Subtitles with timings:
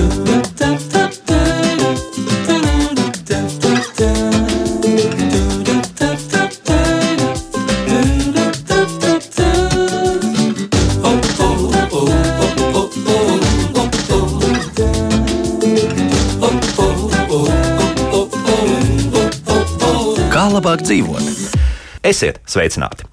[0.00, 0.29] Kā
[22.20, 23.06] Esiet sveicināti!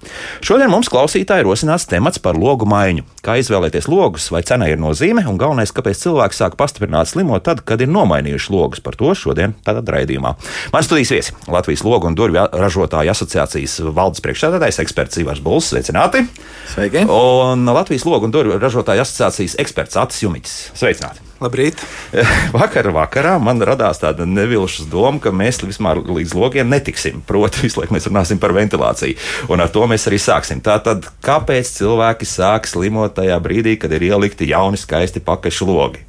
[0.44, 3.06] Šodien mums klausītāji rosināts temats par logu maiņu.
[3.24, 7.62] Kā izvēlēties logus, vai cena ir nozīme, un galvenais, kāpēc cilvēki sāk pastiprināt slimot tad,
[7.64, 8.82] kad ir nomainījuši logus.
[8.84, 10.34] Par to šodien tādā raidījumā.
[10.74, 15.70] Mans studijas viesis Latvijas logu un durvju ražotāju asociācijas valdes priekšsēdētājs eksperts Ivars Bulls.
[15.72, 16.26] Sveicināti!
[16.74, 17.06] Sveiki!
[17.08, 20.58] Un Latvijas logu un durvju ražotāju asociācijas eksperts Atis Jumiķis.
[20.76, 21.27] Sveicināti!
[21.38, 21.78] Labrīt!
[22.56, 27.20] Vakar vakarā man radās tāda nevilšas doma, ka mēs vispār līdz logiem netiksim.
[27.28, 29.14] Proti, visu laiku mēs runāsim par ventilāciju.
[29.54, 30.58] Un ar to mēs arī sāksim.
[30.66, 36.02] Tātad, kāpēc cilvēki sāk slimot tajā brīdī, kad ir ielikti jauni, skaisti pakaļ logi?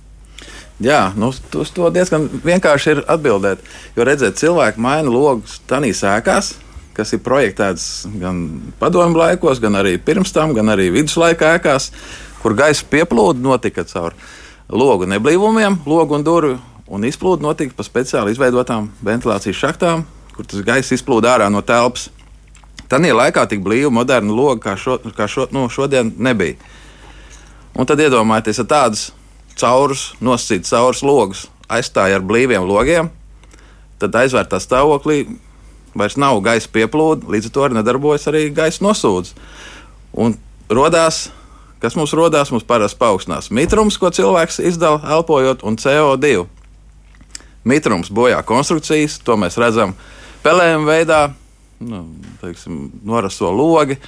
[0.82, 3.62] Jā, nu, uz to diezgan vienkārši ir atbildēt.
[4.00, 6.56] Jo redziet, cilvēki maina logus tanīs ēkās,
[6.98, 7.88] kas ir projektētas
[8.18, 8.46] gan
[8.82, 11.92] padomju laikos, gan arī pirms tam, gan arī viduslaika ēkās,
[12.42, 14.16] kur gaisa pieplūde notika caur
[14.70, 20.64] logu neblīvumiem, logu un durvju, un izplūde notika pa speciāli izveidotām ventilācijas šachtām, kur tas
[20.66, 22.10] gaisa izplūda ārā no telpas.
[22.90, 26.58] Tanī laikā tik blīva, moderna loga kā, šo, kā šo, nu, šodien nebija.
[27.78, 29.04] Un tad iedomājieties, ja tādus
[29.60, 33.12] caurus, nosacītus caurus logus aizstāja ar blīviem logiem,
[34.02, 35.26] tad aizvērtā stāvoklī
[35.98, 39.36] vairs nav gaisa pieplūde, līdz ar to arī nedarbojas arī gaisa nosūdzes.
[40.18, 40.38] Un
[40.70, 41.28] radās
[41.82, 46.46] kas mums radās, mums parasti paaugstinās mitrums, ko cilvēks izdala elpojot, un CO2.
[47.70, 49.96] Mitrums bojā konstrukcijas, to mēs redzam
[50.44, 51.20] pelējuma veidā,
[51.84, 52.06] nu,
[52.42, 54.00] teiksim, noraso logi.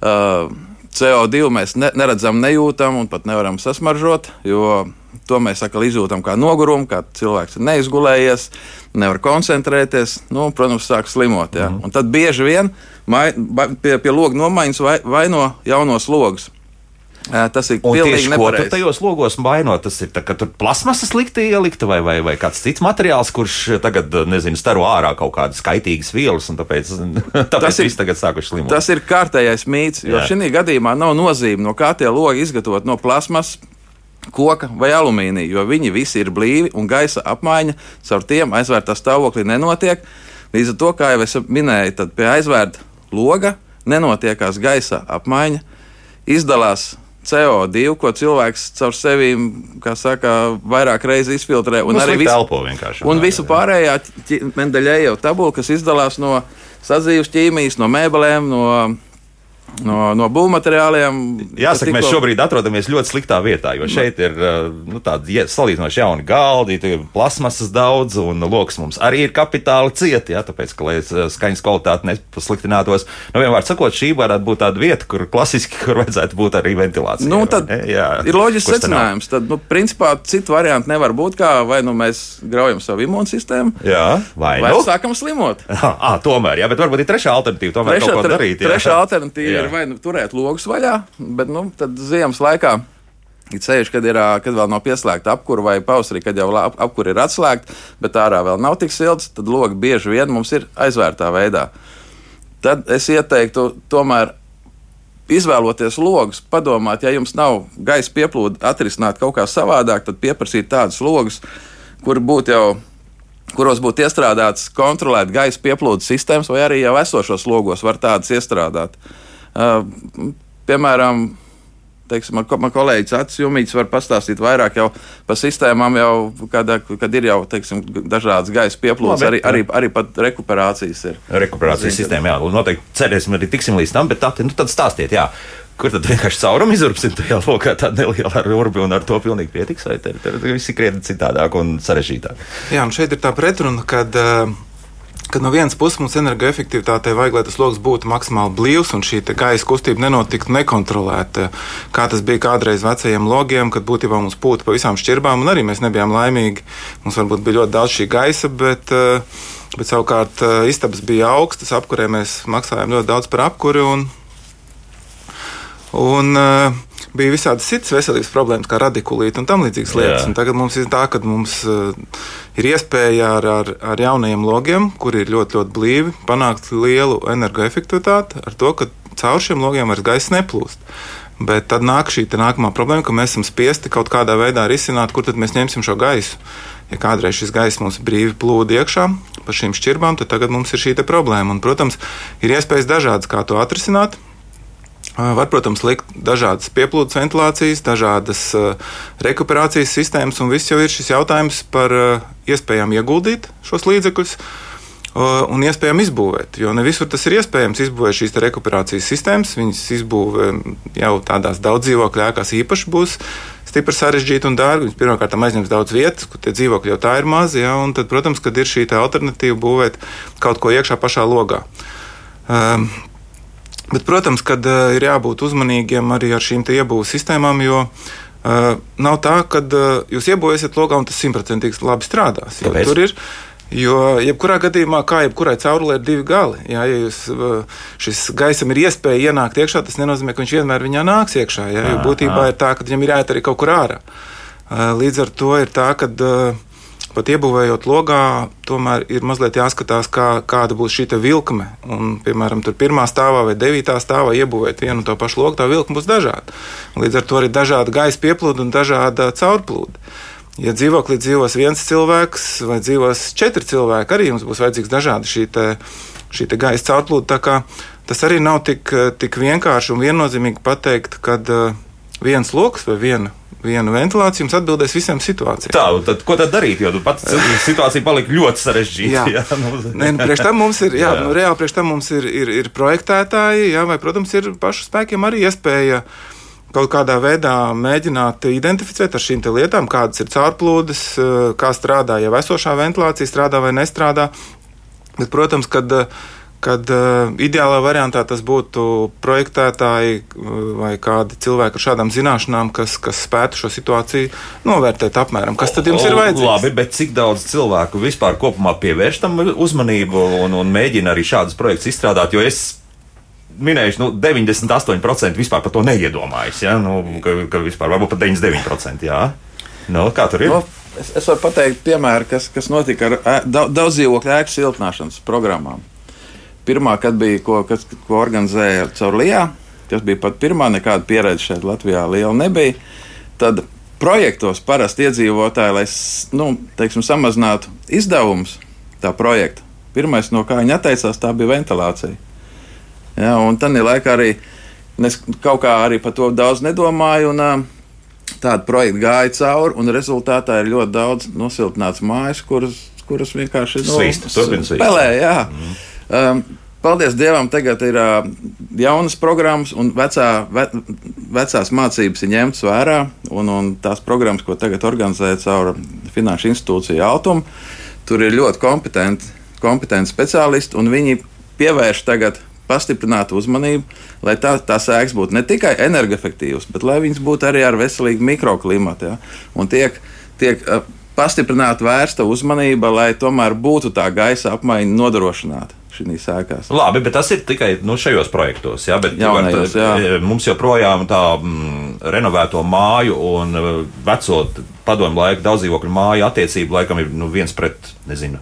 [0.00, 0.50] Uh,
[0.90, 4.88] CO2 mēs ne, neredzam, nejūtam un pat nevaram sasmaržot, jo
[5.30, 8.48] to mēs atkal izjūtam kā nogurumu, kā cilvēks ir neizgulējies,
[8.98, 11.54] nevar koncentrēties, nu, protams, sāk slimot.
[11.54, 11.70] Ja?
[11.70, 11.84] Mm.
[11.86, 12.72] Un tad bieži vien
[13.10, 13.30] mai,
[13.82, 16.50] pie, pie loga nomaiņas vai, vaino jaunos logus.
[17.28, 18.66] Tas ir pilnīgi nepareizi.
[18.66, 19.74] Ko tajos logos vaino?
[19.82, 23.56] Tas ir tā, ka tur plasmasa slikti ielikta vai, vai, vai kāds cits materiāls, kurš
[23.84, 26.94] tagad, nezinu, staro ārā kaut kādas kaitīgas vielas, un tāpēc,
[27.52, 28.72] tāpēc tas ir, tagad sākuši slimot.
[28.72, 32.96] Tas ir kārtējais mīts, jo šī gadījumā nav nozīme, no kā tie logi izgatavot no
[33.00, 33.58] plasmas.
[34.36, 37.72] Koka vai alumīnija, jo viņi visi ir blīvi un gaisa apmaiņa
[38.04, 40.04] caur tiem aizvērtā stāvoklī nenotiek.
[40.52, 42.84] Līdz ar to, kā jau es minēju, tad pie aizvērta
[43.16, 43.54] loga
[43.88, 45.62] nenotiekās gaisa apmaiņa,
[46.28, 46.90] izdalās
[47.26, 49.34] CO2, ko cilvēks caur sevi
[49.98, 51.82] saka, vairāk reizes izfiltrē.
[51.84, 53.04] Un arī visu, elpo vienkārši.
[53.08, 53.98] Un visu pārējā
[54.56, 56.38] Mendeļēja tabula, kas izdalās no
[56.86, 58.64] sadzīves ķīmijas, no mēbelēm, no
[59.86, 61.20] no, no būvmateriāliem.
[61.58, 61.96] Jāsaka, tikko...
[61.96, 64.36] mēs šobrīd atrodamies ļoti sliktā vietā, jo šeit ir
[64.88, 66.78] nu, tādi salīdzinoši jauni galdi,
[67.14, 70.34] plasmasas daudz, un lokus mums arī ir kapitāli cieti.
[70.36, 75.08] Ja, tāpēc, ka, lai skaņas kvalitāte nepasliktinātos, nu, vienmēr sakot, šī varētu būt tāda vieta,
[75.10, 77.30] kur klasiski kur vajadzētu būt arī ventilācija.
[77.30, 79.30] Nu, tad jā, ir loģisks secinājums.
[79.30, 84.06] Tad, nu, principā, citu variantu nevar būt, kā vai nu mēs graujam savu imūnsistēmu, jā,
[84.34, 84.84] vai, vai nu?
[84.86, 85.64] sākam slimot.
[86.00, 87.72] À, tomēr, jā, bet varbūt ir trešā alternatīva.
[87.74, 88.62] Tomēr trešā, kaut ko darīt.
[88.62, 88.70] Jā.
[88.70, 92.78] Trešā alternatīva ir vai nu turēt logus vaļā, bet nu, tad ziemas laikā.
[93.50, 97.18] Ir ceļš, kad, ir, kad vēl nav pieslēgta apkūra, vai pavasarī, kad jau apkūra ir
[97.18, 101.66] atslēgta, bet ārā vēl nav tik silts, tad logi bieži vien mums ir aizvērtā veidā.
[102.62, 104.36] Tad es ieteiktu tomēr
[105.30, 111.00] izvēloties logus, padomāt, ja jums nav gaisa pieplūde, atrisināt kaut kā savādāk, tad pieprasīt tādus
[111.02, 111.40] logus,
[112.06, 112.64] kur būtu jau
[113.56, 118.94] kuros būtu iestrādāts kontrolēt gaisa pieplūdes sistēmas, vai arī jau esošos logos var tādas iestrādāt.
[118.94, 119.29] Uh,
[120.70, 121.24] Piemēram,
[122.10, 124.78] teiksim, man, man kolēģis Acis Jumīts var pastāstīt vairāk
[125.26, 126.12] par sistēmām, jau,
[126.52, 131.18] kad, kad ir jau teiksim, dažādas gaisa pieplūdes, arī, arī, arī pat rekuperācijas ir.
[131.44, 135.30] Rekuperācijas sistēma, jā, noteikti cerēsim, arī tiksim līdz tam, bet tā, nu, tad stāstiet, jā.
[135.80, 139.86] Kur tad vienkārši caurumu izurpsim tajā lokā, tāda neliela urbi, un ar to pilnīgi pietiks,
[139.88, 142.42] vai tad viss ir krietni citādāk un sarežģītāk?
[142.76, 144.52] Jā, un šeit ir tā pretruna, kad uh,
[145.30, 149.22] ka no vienas puses mums energoefektivitātei vajag, lai tas lokus būtu maksimāli blīvs un šī
[149.38, 151.48] gaisa kustība nenotiktu nekontrolēta.
[151.94, 155.62] Kā tas bija kādreiz vecajiem logiem, kad būtībā mums pūta pa visām šķirbām, un arī
[155.66, 156.66] mēs nebijām laimīgi.
[157.04, 159.22] Mums varbūt bija ļoti daudz šī gaisa, bet, eh,
[159.76, 163.86] bet savukārt eh, istabas bija augstas, apkurē mēs maksājām ļoti daudz par apkuri.
[163.86, 164.06] Un,
[165.94, 170.26] un, uh, bija visādas citas veselības problēmas, kā radikulīte un tam līdzīgas lietas.
[170.28, 171.90] Un tagad mums ir tā, ka mums uh,
[172.60, 178.44] ir iespēja ar, ar, ar jaunajiem logiem, kuri ir ļoti, ļoti blīvi, panākt lielu energoefektivitāti
[178.44, 178.90] ar to, ka
[179.20, 180.82] caur šiem logiem vairs gaisa neplūst.
[181.40, 185.24] Bet tad nāk šī nākamā problēma, ka mēs esam spiesti kaut kādā veidā risināt, kur
[185.24, 186.36] tad mēs ņemsim šo gaisu.
[186.90, 189.06] Ja kādreiz šis gaiss mums brīvi plūda iekšā
[189.46, 191.56] pa šīm šķirbām, tad tagad mums ir šī problēma.
[191.56, 191.98] Un, protams,
[192.44, 194.18] ir iespējas dažādas, kā to atrisināt.
[195.18, 198.42] Var, protams, likt dažādas pieplūdes ventilācijas, dažādas
[199.20, 201.92] rekuperācijas sistēmas, un viss jau ir šis jautājums par
[202.48, 204.36] iespējām ieguldīt šos līdzekļus
[205.50, 206.60] un iespējām izbūvēt.
[206.62, 209.56] Jo ne visur tas ir iespējams izbūvēt šīs rekuperācijas sistēmas.
[209.58, 210.50] Viņas izbūvē
[211.02, 213.18] jau tādās daudz dzīvokļu ēkās īpaši būs
[213.66, 214.86] stipri sarežģīti un dārgi.
[214.86, 217.64] Viņas pirmkārt aizņems daudz vietas, kur tie dzīvokļi jau tā ir mazi.
[217.64, 219.98] Ja, tad, protams, kad ir šī alternatīva būvēt
[220.38, 221.64] kaut ko iekšā pašā logā.
[223.90, 229.20] Bet, protams, ka uh, ir jābūt uzmanīgiem arī ar šīm iebūves sistēmām, jo uh, nav
[229.24, 232.62] tā, ka uh, jūs iebūvēsiet logā un tas simtprocentīgi labi strādās.
[232.62, 233.16] Tur ir.
[233.70, 236.58] Jo, jebkurā gadījumā, kā jebkurai caurulē, ir divi gali.
[236.72, 237.20] Jā, ja jūs,
[238.02, 241.68] šis gaisam ir iespēja ienākt iekšā, tas nenozīmē, ka viņš vienmēr viņā nāks iekšā.
[241.70, 244.00] Jā, jo būtībā ir tā, ka viņam ir jāiet arī kaut kur ārā.
[244.98, 246.10] Līdz ar to ir tā, ka.
[246.10, 246.66] Uh,
[247.14, 248.22] pat iebūvējot logā,
[248.68, 251.66] tomēr ir mazliet jāskatās, kā, kāda būs šī vilkme.
[251.90, 255.66] Un, piemēram, tur pirmā stāvā vai devītā stāvā iebūvēt vienu un to pašu logu, tā
[255.70, 256.54] vilkme būs dažāda.
[257.00, 259.98] Līdz ar to arī dažāda gaisa pieplūde un dažāda caurplūde.
[260.60, 265.46] Ja dzīvoklī dzīvos viens cilvēks vai dzīvos četri cilvēki, arī jums būs vajadzīgs dažādi šī,
[265.50, 265.68] te,
[266.34, 267.40] šī te gaisa caurplūde.
[268.10, 268.90] Tas arī nav tik,
[269.22, 271.78] tik vienkārši un viennozīmīgi pateikt, ka uh,
[272.24, 273.34] viens lokus vai viena
[273.64, 275.74] vienu ventilāciju, jums atbildēs visām situācijām.
[275.74, 276.80] Tā, tad ko tad darīt?
[276.80, 277.26] Jo pats
[277.66, 279.24] situācija palika ļoti sarežģīta.
[279.28, 279.72] jā, jā nu.
[280.00, 281.24] Nē, nu, priekš tam mums ir, jā, jā.
[281.24, 285.28] Nu, reāli priekš tam mums ir, ir, ir projektētāji, jā, vai, protams, ir pašu spēkiem
[285.28, 286.02] arī iespēja
[286.72, 291.04] kaut kādā veidā mēģināt identificēt ar šīm lietām, kādas ir caurplūdes,
[291.60, 294.30] kā strādā jau esošā ventilācija, strādā vai nestrādā.
[295.18, 296.20] Bet, protams, kad uh,
[296.64, 302.98] kad uh, ideālā variantā tas būtu projektētāji uh, vai kādi cilvēki ar šādām zināšanām, kas,
[303.00, 304.28] kas spētu šo situāciju
[304.68, 305.56] novērtēt apmēram.
[305.60, 306.46] Kas tad jums ir vajadzīgs?
[306.46, 311.56] Labi, bet cik daudz cilvēku vispār kopumā pievērš tam uzmanību un, un mēģina arī šādus
[311.58, 312.36] projektus izstrādāt?
[312.36, 312.60] Jo es
[313.60, 316.64] minējuši, nu, 98% vispār par to neiedomājas.
[316.64, 316.76] Ja?
[316.80, 319.08] Nu, ka, ka vispār varbūt pat 99%.
[319.08, 319.30] Jā.
[319.90, 320.52] Nu, kā tur ir?
[320.52, 320.60] No.
[320.60, 325.80] Nu, es, es varu pateikt, piemēram, kas, kas notika ar daudz dzīvokļu ēku siltināšanas programmām
[326.70, 329.44] pirmā, kad bija, ko, kas, ko organizēja caur Lijā,
[329.90, 332.76] kas bija pat pirmā, nekāda pieredze šeit Latvijā liela nebija.
[333.40, 333.64] Tad
[334.00, 335.84] projektos parasti iedzīvotāji, lai
[336.38, 338.56] nu, teiksim, samazinātu izdevumus
[339.02, 339.64] tā projekta,
[339.96, 342.16] pirmais, no kā viņi atteicās, tā bija ventilācija.
[343.18, 344.30] Ja, un tad laikā arī
[345.04, 347.34] es kaut kā arī par to daudz nedomāju.
[347.34, 347.68] Un,
[348.40, 352.76] Tāda projekta gāja cauri, un rezultātā ir ļoti daudz nosiltināts mājas, kuras,
[353.08, 353.96] kuras vienkārši nu,
[354.64, 355.06] spēlē.
[355.18, 355.74] Mm.
[356.08, 356.42] Um,
[356.80, 358.24] Paldies Dievam, tagad ir uh,
[358.80, 360.62] jaunas programmas, un vecā, ve,
[361.28, 363.00] vecās mācības ir ņemtas vērā.
[363.28, 365.74] Un, un tās programmas, ko tagad organizē caur
[366.14, 367.44] Finanšu institūciju Altumu,
[368.08, 369.28] tur ir ļoti kompetenti,
[369.60, 371.18] kompetenti speciālisti, un viņi
[371.60, 372.40] pievērš tagad
[372.70, 373.84] pastiprinātu uzmanību,
[374.24, 378.24] lai tā, tās ēkas būtu ne tikai energoefektīvas, bet lai viņas būtu arī ar veselīgu
[378.24, 379.10] mikroklimatu.
[379.10, 379.18] Ja?
[379.52, 380.00] Un tiek,
[380.40, 380.80] tiek uh,
[381.18, 386.70] pastiprināta vērsta uzmanība, lai tomēr būtu tā gaisa apmaiņa nodrošināta šīs ēkās.
[386.74, 388.86] Labi, bet tas ir tikai nu, šajos projektos.
[388.88, 389.90] Jā, bet Jaunajos, jā.
[389.98, 393.64] E, mums joprojām tā mm, renovēto māju un e,
[394.06, 394.44] veco
[394.86, 398.40] padomu laiku daudz dzīvokļu māju attiecību laikam ir nu, viens pret, nezinu.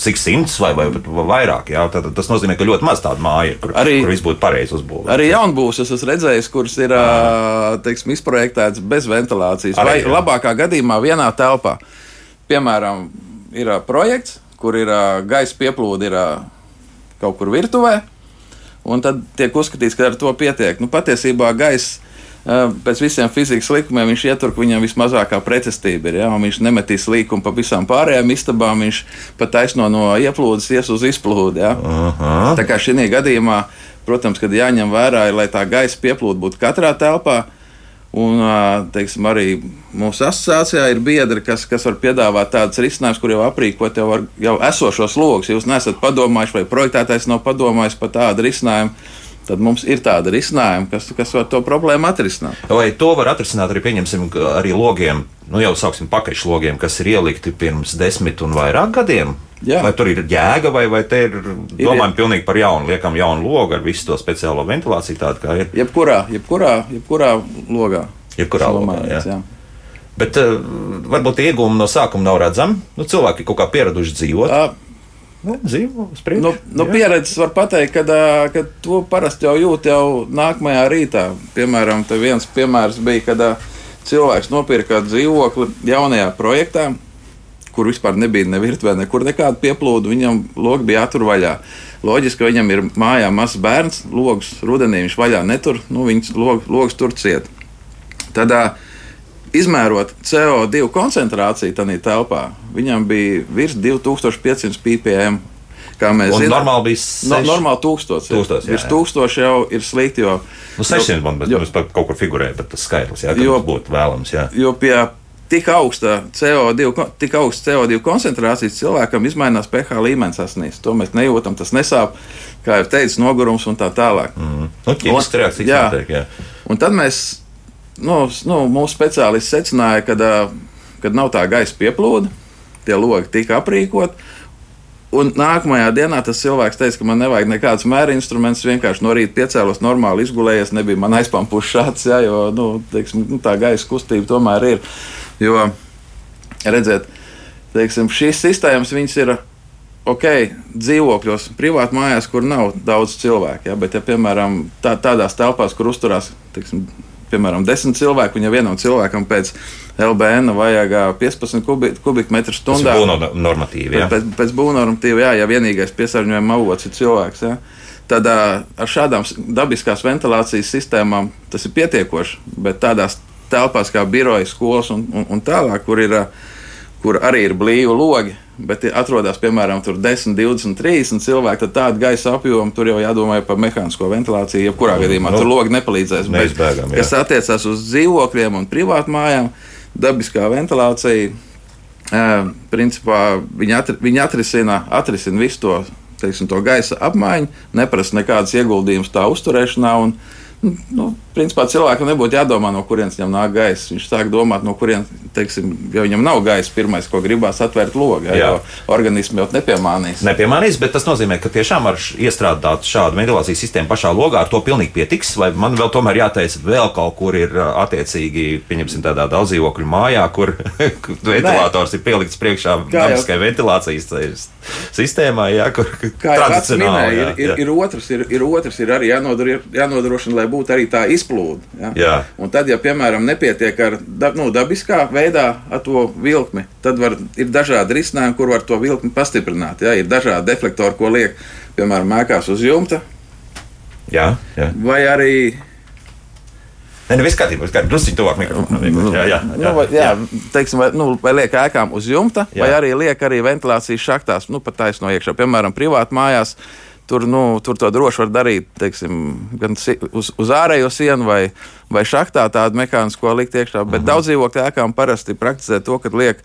[0.00, 1.72] Cik simts vai, vai, vai vairāk?
[1.74, 4.38] Jā, tad, tas nozīmē, ka ļoti maz tādu māju ir, kur, arī, kur viss būtu
[4.40, 5.10] pareizi uzbūvēts.
[5.12, 6.94] Arī jaunbūvs es esmu redzējis, kuras ir
[7.84, 9.80] teiksim, izprojektētas bez ventilācijas.
[9.82, 10.12] Arī, vai jā.
[10.14, 11.74] labākā gadījumā vienā telpā.
[12.48, 13.08] Piemēram,
[13.52, 14.90] ir projekts, kur ir
[15.28, 16.16] gaisa pieplūde ir
[17.20, 18.00] kaut kur virtuvē,
[18.88, 20.80] un tad tiek uzskatīts, ka ar to pietiek.
[20.80, 22.10] Nu, patiesībā gaisa
[22.84, 26.20] pēc visiem fizikas likumiem viņš ietur, ka viņam vismazākā pretestība ir.
[26.22, 26.30] Ja?
[26.32, 29.02] Viņš nemetīs līkumu pa visām pārējām istabām, viņš
[29.38, 31.60] pat taisno no ieplūdes ies uz izplūdi.
[31.60, 31.74] Ja?
[32.56, 33.64] Tā kā šī gadījumā,
[34.08, 37.44] protams, kad jāņem vērā, ir, lai tā gaisa pieplūde būtu katrā telpā.
[38.10, 38.40] Un
[38.90, 39.60] teiksim, arī
[39.94, 44.24] mūsu asociācijā ir biedri, kas, kas var piedāvāt tādas risinājumus, kur jau aprīkot jau, ar,
[44.42, 45.52] jau esošos logus.
[45.52, 48.90] Jūs neesat padomājuši, vai projektētājs nav padomājis par tādu risinājumu,
[49.50, 52.62] tad mums ir tāda risinājuma, kas, kas var to problēmu atrisināt.
[52.70, 57.52] Vai to var atrisināt arī, pieņemsim, arī logiem, nu jau sauksim pakaļšlogiem, kas ir ielikti
[57.52, 59.34] pirms desmit un vairāk gadiem?
[59.66, 59.82] Jā.
[59.84, 61.34] Vai tur ir jēga, vai, vai te ir,
[61.76, 65.56] ir domājam pilnīgi par jaunu, liekam jaunu logu ar visu to speciālo ventilāciju tādu, kā
[65.60, 65.72] ir?
[65.76, 67.34] Jebkurā, jebkurā, jebkurā
[67.68, 68.06] logā.
[68.38, 69.20] Jebkurā logā, jā.
[69.34, 69.40] jā.
[70.20, 70.56] Bet uh,
[71.12, 72.80] varbūt iegūmi no sākuma nav redzami.
[72.96, 74.48] Nu, cilvēki kaut kā pieraduši dzīvot.
[74.52, 74.89] Uh,
[75.40, 76.10] Nu, dzīvo.
[76.36, 76.92] No, no Jā.
[76.92, 78.18] pieredzes var pateikt, ka,
[78.52, 81.22] ka to parasti jau jūt jau nākamajā rītā.
[81.56, 83.44] Piemēram, viens piemērs bija, kad
[84.08, 86.90] cilvēks nopirka dzīvokli jaunajā projektā,
[87.72, 90.12] kur vispār nebija ne virtuvē, nekur nekāda pieplūda.
[90.12, 91.54] Viņam logi bija jātur vaļā.
[92.04, 96.68] Loģiski, ka viņam ir mājā mazs bērns, logs rudenī viņš vaļā netur, nu, viņš log,
[96.68, 97.48] logs tur ciet.
[98.36, 98.62] Tad, ā,
[99.52, 105.38] izmērot CO2 koncentrāciju tajā telpā, viņam bija virs 2500 ppm.
[106.00, 106.96] Kā mēs zinām, normāli bija
[107.28, 108.30] No, seši- normāli tūkstoši.
[108.32, 108.88] Tūkstoši, jā, Virs jā.
[108.88, 110.40] tūkstoši jau ir slikti, jo,
[110.78, 114.32] Nu, 600 man jo- bet, kaut kur figurē, bet tas skaitlis, jā, Jo- būtu vēlams.
[114.32, 114.48] Jā.
[114.54, 115.08] jo pie
[115.50, 120.80] tik augsta CO2, ko- tik augsta CO2 koncentrācijas cilvēkam izmainās pH līmenis asinīs.
[120.80, 122.12] To mēs nejūtam, tas nesāp,
[122.64, 124.30] kā jau teicu, nogurums un tā tālāk.
[124.38, 124.68] Mm.
[124.86, 125.90] Nu, ķīmiskas Un- jā.
[125.92, 126.08] notiek.
[126.08, 126.24] Jā.
[126.70, 127.39] Un tad mēs,
[128.04, 130.16] nu, nu, mūsu speciālisti secināja, ka,
[131.02, 132.30] kad nav tā gaisa pieplūde,
[132.86, 134.28] tie logi tika aprīkoti.
[135.10, 138.62] Un nākamajā dienā tas cilvēks teica, ka man nevajag nekādus mēra instrumentus.
[138.68, 143.40] Vienkārši no rīta piecēlos, normāli izgulējies, nebija man aizpampušs šāds, jā, jo nu, teiksim, nu,
[143.42, 144.92] tā gaisa kustība tomēr ir.
[145.42, 145.66] Jo,
[146.62, 147.10] redziet,
[147.74, 149.34] teiksim, šīs sistēmas ir
[150.10, 150.26] ok,
[150.78, 153.66] dzīvokļos, privāti mājās, kur nav daudz cilvēku.
[153.70, 156.86] Ja, bet, ja, piemēram, tā, tādās telpās, kur uzturās teiksim,
[157.30, 159.52] piemēram, 10 cilvēku, un ja vienam cilvēkam pēc
[160.00, 162.96] LBN vajag ā, 15 kubi, kubikmetru Tas stundā.
[162.98, 164.00] būtu normatīvi.
[164.00, 164.08] Jā.
[164.10, 167.42] Pēc, pēc būvnormatīva, jā, ja vienīgais piesārņojuma avots ir cilvēks.
[167.46, 167.56] Jā.
[168.10, 172.40] Tad ar šādām dabiskās ventilācijas sistēmām tas ir pietiekoši.
[172.58, 173.20] Bet tādās
[173.50, 176.24] telpās kā biroja, skolas un, un, un tālāk, kur, ir, ā,
[177.02, 182.02] kur arī ir blīvi logi, bet atrodas piemēram tur 10, 20, 30 cilvēki, tad tāda
[182.02, 184.66] gaisa apjoma tur jau jādomā par mehānisko ventilāciju.
[184.68, 186.28] Jebkurā gadījumā Nu, tur logi nepalīdzēs.
[186.28, 187.00] Bet, neizbēgami, jā.
[187.00, 189.48] kas attiecās uz dzīvokļiem un privātmājām,
[189.96, 191.30] dabiskā ventilācija.
[192.10, 195.74] Uh, principā viņi, atri, viņi atrisina, atrisina visu to,
[196.18, 197.46] teiksim, to gaisa apmaiņu,
[197.78, 199.92] neprasa nekādas ieguldījumus tā uzturēšanā.
[200.02, 203.94] Un, nu, nu, principā cilvēkam nebūtu jādomā, no kurienes viņam nāk gaisa.
[203.94, 208.28] Viņš sāk domāt, no kurienes, teiksim, ja viņam nav gaisa, pirmais, ko gribās, atvērt logu.
[208.28, 208.38] Jā.
[208.40, 208.50] Jo
[208.90, 210.24] organisms jau nepiemānīs.
[210.26, 214.60] Nepiemānīs, bet tas nozīmē, ka tiešām ar iestrādāt šādu ventilācijas sistēmu pašā logā ar to
[214.64, 215.32] pilnīgi pietiks.
[215.40, 220.54] Vai man vēl tomēr jāteic, vēl kaut kur ir attiecīgi, pieņemsim, tādā daudzdzīvokļu mājā, kur
[221.34, 224.48] ventilators ir pielikts priekšā dabiskai ventilācijas
[224.94, 225.88] sistēmai, jā, kur
[226.20, 226.84] tradicionāli.
[226.84, 227.58] minēja, jā, ir, ir, jā.
[227.64, 231.62] ir, otrs, ir, ir otrs, ir arī jānodro, jānodrošina, lai būtu arī tā izplūde.
[231.80, 231.92] Ja?
[231.98, 232.16] Jā.
[232.40, 237.16] Un tad, ja piemēram nepietiek ar da, nu, dabiskā veidā ar to vilkli, tad var,
[237.40, 239.86] ir dažādi risinājumi, kur var to vilkli pastiprināt.
[239.86, 239.96] Ja?
[239.98, 241.40] Ir dažādi deflektori, ko liek
[241.78, 243.00] piemēram mēkās uz jumta,
[244.10, 244.72] Jā, jā.
[244.82, 245.34] vai arī
[247.10, 247.90] Nē, nu viss kārtībā, viss kārtībā.
[247.90, 248.84] Drusciņ tuvāk mikrofonam.
[248.86, 250.10] Jā, jā, jā, Nu, vai, jā,
[250.54, 252.60] teiksim, vai, nu, vai liek ēkām uz jumta, jā.
[252.60, 252.62] Jā.
[252.62, 255.34] vai arī liek arī ventilācijas šachtās, nu, pat taisno iekšā.
[255.34, 256.54] Piemēram, privāti mājās.
[257.10, 259.14] Tur, nu, tur to droši var darīt teiksim,
[259.58, 261.40] gan uz, uz ārējo sienu vai,
[261.90, 263.82] vai šachtā tādu mehānisko likt iekšā.
[263.82, 264.10] Bet uh -huh.
[264.12, 266.44] daudz dzīvokļu ēkām parasti praktizē to, ka liek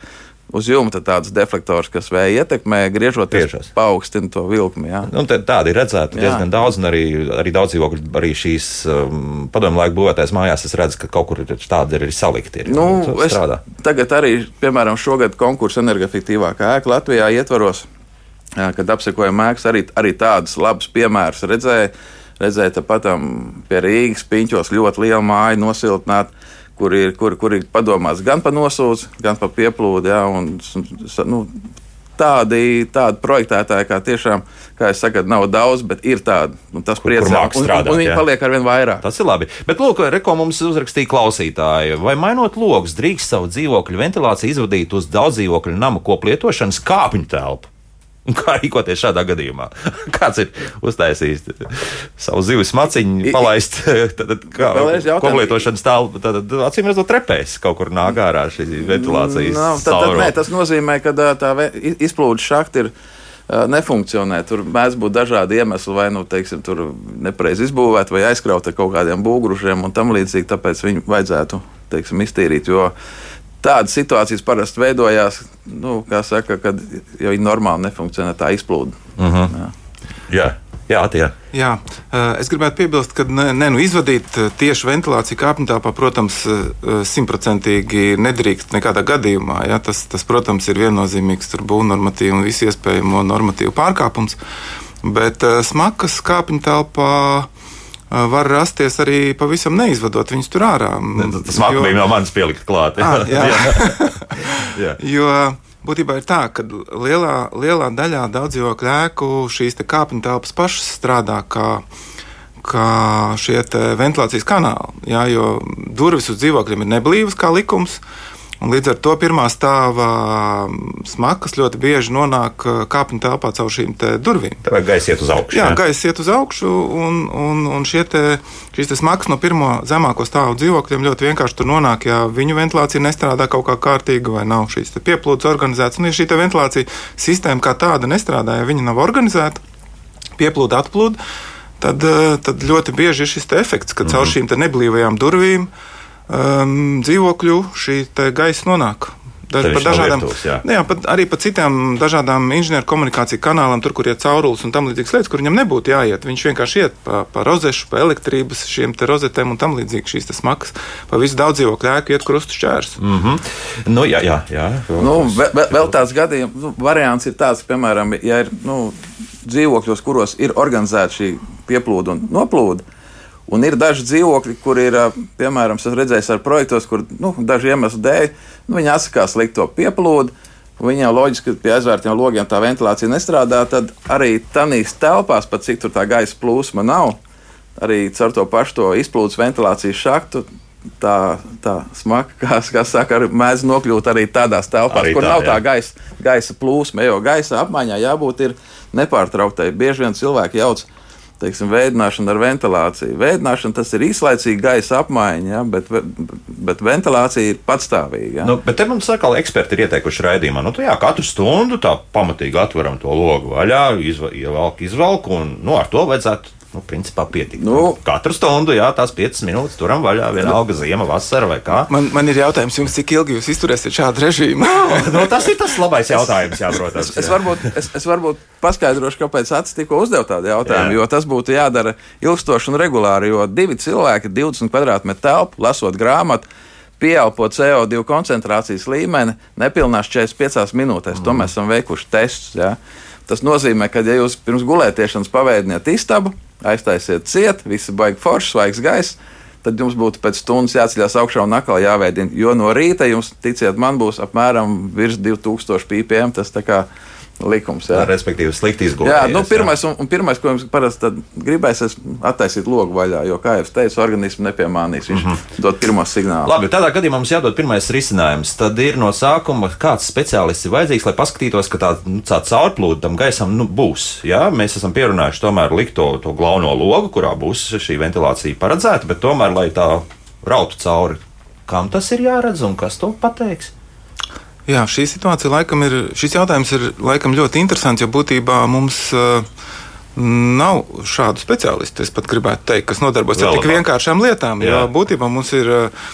[0.53, 4.89] uz jumta tādus deflektors, kas vēja ietekmē, griežoties, paaugstina to vilkmi.
[4.91, 5.03] Jā.
[5.11, 6.27] Nu, tādi ir redzēti Jā.
[6.27, 7.03] diezgan daudz, un arī,
[7.41, 10.67] arī daudz dzīvokļu, arī šīs um, padomu laiku būvētais mājās.
[10.67, 12.63] Es redzu, ka kaut kur ir tādi arī salikti.
[12.63, 12.87] Ir, Nu,
[13.25, 13.35] es,
[13.83, 17.85] tagad arī, piemēram, šogad konkursu energoefektīvākā ēka Latvijā ietvaros,
[18.55, 21.95] kad apsekojam ēkas, arī, arī tādus labus piemērus redzēju.
[22.35, 23.05] Redzēju, tāpat
[23.69, 26.35] pie Rīgas piņķos ļoti liela māja nosiltināta,
[26.75, 30.11] kur ir, kur, kur ir padomāts gan par nosūdzi, gan par pieplūdi.
[30.11, 30.57] Ja, un,
[31.31, 31.45] nu,
[32.15, 34.43] Tādi, tādi projektētāji, kā tiešām,
[34.79, 36.55] kā es saku, nav daudz, bet ir tādi.
[36.87, 39.01] Tas priecē, māk un, un, un viņi paliek ar vien vairāk.
[39.03, 39.49] Tas ir labi.
[39.67, 45.09] Bet, lūk, reko mums uzrakstīja klausītāji, vai mainot logus, drīkst savu dzīvokļu ventilāciju izvadīt uz
[45.11, 47.74] daudz dzīvokļu nama koplietošanas kāpņu telpu.
[48.25, 49.67] Un Kā rīkoties šādā gadījumā?
[50.15, 50.49] Kāds ir
[50.85, 51.43] uztaisījis
[52.17, 53.81] savu zivis maciņu, palaist
[55.25, 56.21] koplietošanas telpu?
[56.23, 60.49] Tad, acīm redzot, trepēs kaut kur nāk ārā šī ventilācijas Nav, tad, tad, nē, tas
[60.53, 61.53] nozīmē, ka tā
[61.99, 62.95] izplūdes šahta ir.
[63.45, 64.39] Nefunkcionē.
[64.49, 66.79] Tur mēdz būt dažādi iemesli, vai nu teiksim, tur
[67.21, 70.47] nepareizi izbūvēta, vai aizkrauta ar kaut kādiem būgrušiem un tam līdzīgi.
[70.49, 71.59] Tāpēc viņu vajadzētu
[71.93, 72.71] teiksim, iztīrīt.
[72.73, 72.87] Jo
[73.65, 76.79] tādas situācijas parasti veidojās, nu, kā saka, kad
[77.21, 78.93] jau ir normāli nefunkcionē tā izplūde.
[80.33, 80.51] Jā,
[80.89, 81.25] jā, tie.
[81.55, 81.71] Jā,
[82.41, 86.41] es gribētu piebilst, ka ne, ne, nu, izvadīt tieši ventilāciju kāpņu telpā, protams,
[87.09, 89.63] simtprocentīgi nedrīkst nekādā gadījumā.
[89.69, 89.79] Ja?
[89.83, 94.37] Tas, tas, protams, ir viennozīmīgs būvnormatīvu un visu iespējamo normatīvu pārkāpums.
[95.05, 97.11] Bet smagas kāpņu telpā
[98.09, 100.91] var rasties arī pavisam neizvadot viņus tur ārā.
[101.45, 102.99] Tas mākslinieks Jo- no manis pielikt klāt.
[103.01, 103.45] Ah, jā.
[104.83, 104.95] jā.
[105.01, 105.29] Jo
[105.85, 111.41] būtībā ir tā, ka lielā, lielā daļā daudz dzīvokļu ēku šīs kāpņu telpas pašas strādā
[111.47, 111.81] kā,
[112.65, 112.87] kā
[113.41, 113.61] šie
[113.99, 115.05] ventilācijas kanāli.
[115.11, 115.59] Jā, jo
[115.97, 117.99] durvis uz dzīvokļiem ir neblīvas kā likums.
[118.65, 120.05] Un līdz ar to pirmā stāva
[121.05, 123.93] smakas ļoti bieži nonāk kāpņu telpā caur šīm
[124.25, 124.55] durvīm.
[124.65, 125.59] Tā vajag gaisa iet uz augšu.
[125.59, 125.75] Jā, jā?
[125.77, 126.71] gaisa iet uz augšu,
[127.05, 128.23] un, un, un te,
[128.73, 133.05] šīs te smakas no pirmo zemāko stāvu dzīvokļiem ļoti vienkārši tur nonāk, ja viņu ventilācija
[133.05, 136.01] nestrādā kaut kā kārtīgi vai nav šīs pieplūdes organizētas.
[136.01, 136.89] Un, ja šī ventilācija
[137.21, 139.61] sistēma kā tāda nestrādā, ja viņa nav organizēta,
[140.39, 141.21] pieplūda, atplūda,
[141.85, 142.05] tad,
[142.41, 144.49] tad ļoti bieži ir šis efekts, ka caur -hmm.
[144.49, 145.69] šīm neblīvajām durvīm
[146.27, 148.01] um, dzīvokļu šī
[148.35, 149.11] gaisa nonāk.
[149.55, 150.55] Daž, par dažādām, virtuves, jā.
[150.67, 154.89] Jā, pat, arī par citām dažādām inženieru komunikāciju kanālām, tur, kur ir caurulis un tam
[154.89, 156.25] līdzīgas lietas, kur viņam nebūtu jāiet.
[156.27, 160.73] Viņš vienkārši iet pa, pa rozešu, pa elektrības, šiem rozetēm un tam līdzīgi šīs smagas.
[161.11, 162.97] Pa visu daudz dzīvokļu ēku iet krustu šķērs.
[162.99, 163.45] Mm -hmm.
[163.93, 164.67] nu, jā, jā, jā.
[164.89, 168.93] Nu, vēl, vēl tāds gadījums, nu, variants ir tāds, piemēram, ja ir nu,
[169.45, 171.35] dzīvokļos, kuros ir organizēta šī
[171.69, 172.94] pieplūde un noplūde
[173.53, 174.95] Un ir daži dzīvokļi, kur ir,
[175.37, 178.27] piemēram, es redzēju ar projektos, kur nu, daži iemesli dēļ
[178.65, 180.33] nu, viņi atsakās likt to pieplūdu.
[180.81, 183.61] Viņam loģiski, ka pie aizvērtiem logiem tā ventilācija nestrādā.
[183.69, 187.13] Tad arī tādās telpās, pat cik tur tā gaisa plūsma nav,
[187.79, 190.43] arī caur to pašu to izplūdes ventilācijas šaktu.
[191.01, 195.45] Tā, tā smaka, kā, kā saka, mēdz nokļūt arī tādās telpās, arī kur tā, nav
[195.45, 195.53] jā.
[195.53, 197.07] tā gaisa, gaisa plūsma.
[197.07, 198.43] Jo gaisa apmaiņā jābūt
[198.97, 199.71] nepārtrauktai.
[199.71, 200.83] Bieži vien cilvēki jauc
[201.41, 203.17] teiksim, veidināšana ar ventilāciju.
[203.21, 205.91] Veidināšana tas ir īslaicīga gaisa apmaiņa, ja, bet,
[206.69, 208.41] bet ventilācija ir patstāvīga.
[208.41, 208.47] Ja.
[208.49, 212.61] Nu, bet te mums atkal eksperti ir ieteikuši raidījumā, nu, jā, katru stundu tā pamatīgi
[212.61, 217.61] atveram to logu vaļā, izvelk, izvelk, un nu, ar to vajadzētu nu, principā pietiek.
[217.63, 221.85] Nu, Katru stundu, jā, tās 5 minūtes turam vaļā, vienalga ziema, vasara vai kā.
[221.93, 224.67] Man, man ir jautājums, jums, cik ilgi jūs izturēsiet šādu režīmu?
[225.15, 227.13] nu, tas ir tas labais jautājums, jā, protams.
[227.13, 227.15] Jā.
[227.15, 230.99] Es, es, varbūt, es, es varbūt paskaidrošu, kāpēc Acis tikko uzdev tādu jautājumu, jā.
[230.99, 236.51] jo tas būtu jādara ilgstoši un regulāri, jo divi cilvēki 20 kvadrātmetru telpu, lasot grāmatu,
[236.99, 241.19] pieelpo CO2 koncentrācijas līmeni nepilnās 45 minūtēs.
[241.19, 241.25] Mm.
[241.27, 242.55] To mēs esam veikuši testus.
[242.59, 242.75] Ja?
[243.29, 246.33] Tas nozīmē, ka, ja jūs pirms gulētiešanas paveidiniet istabu,
[246.65, 249.17] aiztaisiet ciet, visi baigi forši, svaigs gaiss,
[249.65, 252.29] tad jums būtu pēc stundas jāceļās augšā un atkal jāveidina.
[252.37, 256.35] Jo no rīta jums, ticiet, man būs apmēram virs 2000 ppm.
[256.37, 256.83] Tas tā kā
[257.43, 257.89] likums.
[257.89, 258.03] Jā.
[258.07, 259.11] Respektīvi, slikti izgudrot.
[259.11, 261.95] Jā, nu, pirmais, un, un pirmais, ko jums parasti gribēs, ir
[262.25, 265.09] attaisīt logu vaļā, jo, kā jau teicu, organisms nepiemānīs.
[265.11, 265.61] Viņš mm -hmm.
[265.65, 266.49] dod pirmo signālu.
[266.49, 268.55] Labi, tādā gadījumā mums jādod pirmais risinājums.
[268.57, 273.01] Tad ir no sākuma kāds speciālists ir vajadzīgs, lai paskatītos, ka tā, nu, tā caurplūde
[273.01, 274.23] tam gaisam nu, būs.
[274.23, 274.49] Jā?
[274.49, 279.19] Mēs esam pierunājuši tomēr likt to, to glauno logu, kurā būs šī ventilācija paredzēta, bet
[279.19, 280.01] tomēr, lai tā
[280.45, 281.17] rautu cauri,
[281.65, 283.73] kam tas ir jāredz un kas to pateiks?
[284.65, 289.45] Jā, šī situācija laikam ir, šis jautājums ir laikam ļoti interesants, jo būtībā mums uh,
[290.17, 294.65] nav šādu speciālistu, es pat gribētu teikt, kas nodarbojas ar tik vienkāršām lietām.
[294.65, 294.81] Jā.
[294.81, 296.05] Jo būtībā mums ir uh,